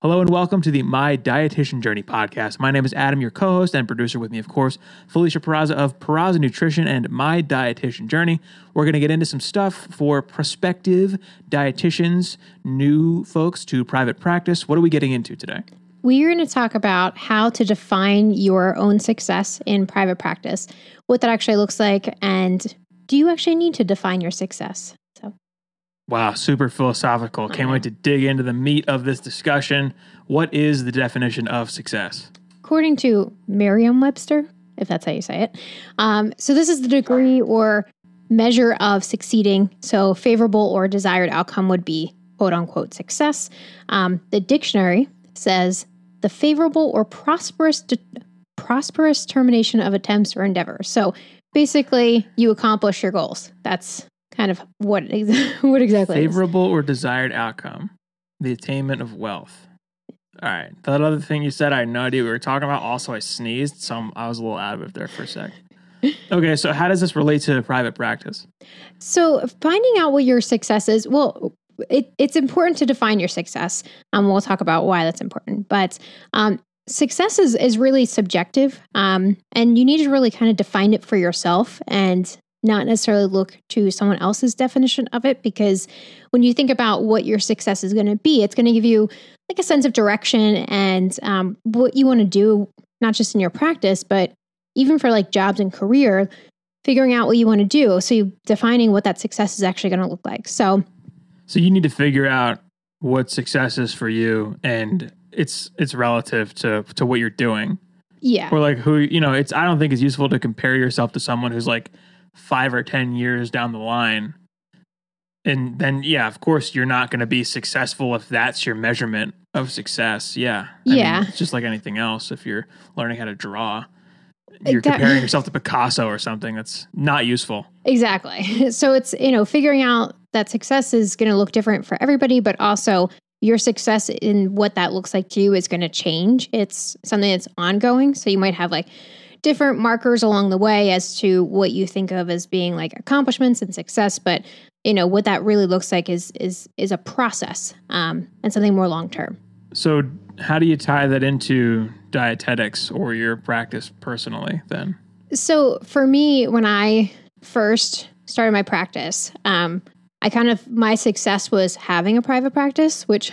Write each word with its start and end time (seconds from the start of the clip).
Hello 0.00 0.20
and 0.20 0.30
welcome 0.30 0.62
to 0.62 0.70
the 0.70 0.84
My 0.84 1.16
Dietitian 1.16 1.80
Journey 1.80 2.04
podcast. 2.04 2.60
My 2.60 2.70
name 2.70 2.84
is 2.84 2.94
Adam, 2.94 3.20
your 3.20 3.32
co 3.32 3.54
host 3.54 3.74
and 3.74 3.88
producer 3.88 4.20
with 4.20 4.30
me, 4.30 4.38
of 4.38 4.46
course, 4.46 4.78
Felicia 5.08 5.40
Peraza 5.40 5.72
of 5.72 5.98
Peraza 5.98 6.38
Nutrition 6.38 6.86
and 6.86 7.10
My 7.10 7.42
Dietitian 7.42 8.06
Journey. 8.06 8.40
We're 8.74 8.84
going 8.84 8.92
to 8.92 9.00
get 9.00 9.10
into 9.10 9.26
some 9.26 9.40
stuff 9.40 9.88
for 9.90 10.22
prospective 10.22 11.18
dietitians, 11.50 12.36
new 12.62 13.24
folks 13.24 13.64
to 13.64 13.84
private 13.84 14.20
practice. 14.20 14.68
What 14.68 14.78
are 14.78 14.80
we 14.80 14.88
getting 14.88 15.10
into 15.10 15.34
today? 15.34 15.64
We're 16.02 16.32
going 16.32 16.46
to 16.46 16.54
talk 16.54 16.76
about 16.76 17.18
how 17.18 17.50
to 17.50 17.64
define 17.64 18.30
your 18.30 18.76
own 18.76 19.00
success 19.00 19.60
in 19.66 19.84
private 19.84 20.20
practice, 20.20 20.68
what 21.06 21.22
that 21.22 21.30
actually 21.30 21.56
looks 21.56 21.80
like, 21.80 22.16
and 22.22 22.72
do 23.06 23.16
you 23.16 23.28
actually 23.28 23.56
need 23.56 23.74
to 23.74 23.82
define 23.82 24.20
your 24.20 24.30
success? 24.30 24.94
Wow, 26.08 26.32
super 26.32 26.70
philosophical. 26.70 27.48
Can't 27.50 27.70
wait 27.70 27.82
to 27.82 27.90
dig 27.90 28.24
into 28.24 28.42
the 28.42 28.54
meat 28.54 28.88
of 28.88 29.04
this 29.04 29.20
discussion. 29.20 29.92
What 30.26 30.52
is 30.54 30.84
the 30.84 30.92
definition 30.92 31.46
of 31.48 31.70
success? 31.70 32.30
According 32.60 32.96
to 32.98 33.32
Merriam 33.46 34.00
Webster, 34.00 34.48
if 34.78 34.88
that's 34.88 35.04
how 35.04 35.12
you 35.12 35.20
say 35.20 35.42
it. 35.42 35.58
Um, 35.98 36.32
so, 36.38 36.54
this 36.54 36.68
is 36.68 36.80
the 36.80 36.88
degree 36.88 37.42
or 37.42 37.86
measure 38.30 38.74
of 38.80 39.04
succeeding. 39.04 39.70
So, 39.80 40.14
favorable 40.14 40.72
or 40.72 40.88
desired 40.88 41.28
outcome 41.30 41.68
would 41.68 41.84
be 41.84 42.14
quote 42.38 42.52
unquote 42.52 42.94
success. 42.94 43.50
Um, 43.90 44.20
the 44.30 44.40
dictionary 44.40 45.08
says 45.34 45.86
the 46.22 46.28
favorable 46.28 46.90
or 46.94 47.04
prosperous, 47.04 47.82
de- 47.82 47.98
prosperous 48.56 49.26
termination 49.26 49.80
of 49.80 49.92
attempts 49.94 50.36
or 50.36 50.44
endeavors. 50.44 50.88
So, 50.88 51.12
basically, 51.52 52.26
you 52.36 52.50
accomplish 52.50 53.02
your 53.02 53.12
goals. 53.12 53.52
That's 53.62 54.06
kind 54.38 54.50
of 54.50 54.62
what 54.78 55.02
what 55.60 55.82
exactly 55.82 56.14
favorable 56.14 56.62
or 56.62 56.80
desired 56.82 57.32
outcome? 57.32 57.90
The 58.40 58.52
attainment 58.52 59.02
of 59.02 59.14
wealth. 59.14 59.66
All 60.40 60.48
right. 60.48 60.70
That 60.84 61.02
other 61.02 61.18
thing 61.18 61.42
you 61.42 61.50
said 61.50 61.72
i 61.72 61.80
had 61.80 61.88
no 61.88 62.02
idea 62.02 62.22
we 62.22 62.28
were 62.28 62.38
talking 62.38 62.64
about. 62.64 62.82
Also 62.82 63.12
i 63.12 63.18
sneezed 63.18 63.82
so 63.82 63.96
I'm, 63.96 64.12
i 64.16 64.28
was 64.28 64.38
a 64.38 64.42
little 64.42 64.56
out 64.56 64.74
of 64.74 64.82
it 64.82 64.94
there 64.94 65.08
for 65.08 65.24
a 65.24 65.26
sec. 65.26 65.52
Okay 66.30 66.54
so 66.54 66.72
how 66.72 66.86
does 66.86 67.00
this 67.00 67.16
relate 67.16 67.42
to 67.42 67.60
private 67.62 67.94
practice? 67.96 68.46
So 69.00 69.44
finding 69.60 69.94
out 69.98 70.12
what 70.12 70.24
your 70.24 70.40
success 70.40 70.88
is 70.88 71.08
well 71.08 71.52
it, 71.90 72.12
it's 72.18 72.34
important 72.34 72.76
to 72.78 72.86
define 72.86 73.20
your 73.20 73.28
success. 73.28 73.84
And 74.12 74.24
um, 74.24 74.32
we'll 74.32 74.40
talk 74.40 74.60
about 74.60 74.84
why 74.86 75.04
that's 75.04 75.20
important 75.20 75.68
but 75.68 75.98
um, 76.32 76.60
success 76.86 77.38
is, 77.38 77.56
is 77.56 77.76
really 77.76 78.06
subjective 78.06 78.80
um, 78.94 79.36
and 79.52 79.76
you 79.76 79.84
need 79.84 79.98
to 80.04 80.10
really 80.10 80.30
kind 80.30 80.50
of 80.50 80.56
define 80.56 80.94
it 80.94 81.04
for 81.04 81.16
yourself 81.16 81.82
and 81.88 82.38
not 82.62 82.86
necessarily 82.86 83.26
look 83.26 83.56
to 83.68 83.90
someone 83.90 84.18
else's 84.18 84.54
definition 84.54 85.06
of 85.12 85.24
it 85.24 85.42
because 85.42 85.86
when 86.30 86.42
you 86.42 86.52
think 86.52 86.70
about 86.70 87.04
what 87.04 87.24
your 87.24 87.38
success 87.38 87.84
is 87.84 87.94
going 87.94 88.06
to 88.06 88.16
be 88.16 88.42
it's 88.42 88.54
going 88.54 88.66
to 88.66 88.72
give 88.72 88.84
you 88.84 89.08
like 89.48 89.58
a 89.58 89.62
sense 89.62 89.84
of 89.84 89.92
direction 89.92 90.56
and 90.68 91.18
um, 91.22 91.56
what 91.62 91.96
you 91.96 92.06
want 92.06 92.20
to 92.20 92.26
do 92.26 92.68
not 93.00 93.14
just 93.14 93.34
in 93.34 93.40
your 93.40 93.50
practice 93.50 94.02
but 94.02 94.32
even 94.74 94.98
for 94.98 95.10
like 95.10 95.30
jobs 95.30 95.60
and 95.60 95.72
career 95.72 96.28
figuring 96.84 97.12
out 97.12 97.26
what 97.26 97.36
you 97.36 97.46
want 97.46 97.60
to 97.60 97.66
do. 97.66 98.00
So 98.00 98.14
you 98.14 98.32
defining 98.46 98.92
what 98.92 99.04
that 99.04 99.20
success 99.20 99.58
is 99.58 99.62
actually 99.62 99.90
going 99.90 100.00
to 100.00 100.06
look 100.06 100.24
like. 100.24 100.48
So 100.48 100.82
so 101.46 101.58
you 101.58 101.70
need 101.70 101.82
to 101.82 101.90
figure 101.90 102.26
out 102.26 102.60
what 103.00 103.30
success 103.30 103.78
is 103.78 103.92
for 103.92 104.08
you 104.08 104.56
and 104.62 105.12
it's 105.32 105.70
it's 105.78 105.94
relative 105.94 106.54
to 106.54 106.84
to 106.94 107.04
what 107.04 107.20
you're 107.20 107.30
doing. 107.30 107.78
Yeah. 108.20 108.48
Or 108.50 108.58
like 108.58 108.78
who 108.78 108.96
you 108.96 109.20
know 109.20 109.32
it's 109.32 109.52
i 109.52 109.64
don't 109.64 109.78
think 109.78 109.92
it's 109.92 110.02
useful 110.02 110.28
to 110.28 110.38
compare 110.38 110.74
yourself 110.76 111.12
to 111.12 111.20
someone 111.20 111.52
who's 111.52 111.66
like 111.66 111.90
five 112.34 112.74
or 112.74 112.82
10 112.82 113.14
years 113.14 113.50
down 113.50 113.72
the 113.72 113.78
line. 113.78 114.34
And 115.44 115.78
then, 115.78 116.02
yeah, 116.02 116.26
of 116.26 116.40
course, 116.40 116.74
you're 116.74 116.86
not 116.86 117.10
going 117.10 117.20
to 117.20 117.26
be 117.26 117.42
successful 117.44 118.14
if 118.14 118.28
that's 118.28 118.66
your 118.66 118.74
measurement 118.74 119.34
of 119.54 119.70
success. 119.70 120.36
Yeah. 120.36 120.68
I 120.70 120.76
yeah. 120.84 121.20
Mean, 121.20 121.28
it's 121.28 121.38
just 121.38 121.52
like 121.52 121.64
anything 121.64 121.98
else. 121.98 122.30
If 122.30 122.44
you're 122.44 122.66
learning 122.96 123.18
how 123.18 123.24
to 123.24 123.34
draw, 123.34 123.84
you're 124.66 124.82
that, 124.82 124.98
comparing 124.98 125.22
yourself 125.22 125.44
to 125.44 125.50
Picasso 125.50 126.06
or 126.06 126.18
something 126.18 126.54
that's 126.54 126.86
not 126.94 127.26
useful. 127.26 127.66
Exactly. 127.84 128.70
So 128.70 128.92
it's, 128.92 129.14
you 129.18 129.32
know, 129.32 129.44
figuring 129.44 129.82
out 129.82 130.14
that 130.32 130.48
success 130.48 130.92
is 130.92 131.16
going 131.16 131.30
to 131.30 131.36
look 131.36 131.52
different 131.52 131.86
for 131.86 131.96
everybody, 132.02 132.40
but 132.40 132.58
also 132.60 133.08
your 133.40 133.56
success 133.58 134.08
in 134.08 134.54
what 134.54 134.74
that 134.74 134.92
looks 134.92 135.14
like 135.14 135.28
to 135.30 135.40
you 135.40 135.54
is 135.54 135.68
going 135.68 135.80
to 135.80 135.88
change. 135.88 136.48
It's 136.52 136.96
something 137.04 137.30
that's 137.30 137.48
ongoing. 137.56 138.14
So 138.14 138.30
you 138.30 138.38
might 138.38 138.54
have 138.54 138.70
like 138.70 138.88
different 139.48 139.78
markers 139.78 140.22
along 140.22 140.50
the 140.50 140.58
way 140.58 140.90
as 140.90 141.18
to 141.18 141.42
what 141.44 141.70
you 141.70 141.86
think 141.86 142.10
of 142.10 142.28
as 142.28 142.46
being 142.46 142.76
like 142.76 142.92
accomplishments 142.98 143.62
and 143.62 143.74
success 143.74 144.18
but 144.18 144.42
you 144.84 144.92
know 144.92 145.06
what 145.06 145.24
that 145.24 145.42
really 145.42 145.64
looks 145.64 145.90
like 145.90 146.10
is 146.10 146.30
is 146.32 146.68
is 146.76 146.92
a 146.92 146.98
process 146.98 147.72
um, 147.88 148.28
and 148.42 148.52
something 148.52 148.74
more 148.74 148.86
long 148.88 149.08
term 149.08 149.38
so 149.72 150.02
how 150.38 150.58
do 150.58 150.66
you 150.66 150.76
tie 150.76 151.06
that 151.06 151.22
into 151.22 151.88
dietetics 152.10 152.90
or 152.90 153.14
your 153.14 153.36
practice 153.36 153.90
personally 154.00 154.60
then? 154.68 154.96
So 155.32 155.78
for 155.82 156.06
me 156.06 156.46
when 156.46 156.66
i 156.66 157.10
first 157.42 158.10
started 158.26 158.52
my 158.52 158.62
practice 158.62 159.32
um, 159.46 159.80
i 160.20 160.28
kind 160.28 160.50
of 160.50 160.68
my 160.68 160.94
success 160.94 161.50
was 161.50 161.74
having 161.74 162.18
a 162.18 162.22
private 162.22 162.52
practice 162.52 163.08
which 163.08 163.32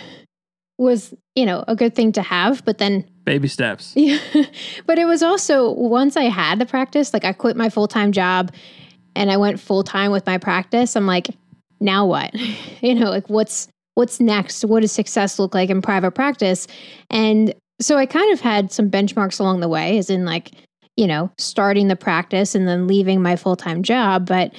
was 0.78 1.12
you 1.34 1.44
know 1.44 1.62
a 1.68 1.76
good 1.76 1.94
thing 1.94 2.10
to 2.12 2.22
have 2.22 2.64
but 2.64 2.78
then 2.78 3.04
baby 3.26 3.48
steps. 3.48 3.92
Yeah 3.94 4.18
but 4.86 4.98
it 4.98 5.04
was 5.04 5.22
also 5.22 5.72
once 5.72 6.16
i 6.16 6.24
had 6.24 6.58
the 6.58 6.64
practice 6.64 7.12
like 7.12 7.24
i 7.24 7.32
quit 7.32 7.56
my 7.56 7.68
full-time 7.68 8.12
job 8.12 8.52
and 9.14 9.30
i 9.30 9.36
went 9.36 9.60
full-time 9.60 10.10
with 10.12 10.24
my 10.24 10.38
practice. 10.38 10.96
I'm 10.96 11.06
like 11.06 11.28
now 11.80 12.06
what? 12.06 12.34
You 12.80 12.94
know 12.94 13.10
like 13.10 13.28
what's 13.28 13.68
what's 13.94 14.20
next? 14.20 14.64
What 14.64 14.80
does 14.80 14.92
success 14.92 15.38
look 15.38 15.54
like 15.54 15.70
in 15.70 15.82
private 15.82 16.12
practice? 16.12 16.66
And 17.10 17.54
so 17.80 17.98
i 17.98 18.06
kind 18.06 18.32
of 18.32 18.40
had 18.40 18.72
some 18.72 18.90
benchmarks 18.90 19.38
along 19.38 19.60
the 19.60 19.68
way 19.68 19.98
as 19.98 20.08
in 20.08 20.24
like 20.24 20.52
you 20.96 21.06
know 21.06 21.30
starting 21.36 21.88
the 21.88 21.96
practice 21.96 22.54
and 22.54 22.66
then 22.66 22.86
leaving 22.86 23.20
my 23.20 23.36
full-time 23.36 23.82
job. 23.82 24.26
But 24.26 24.54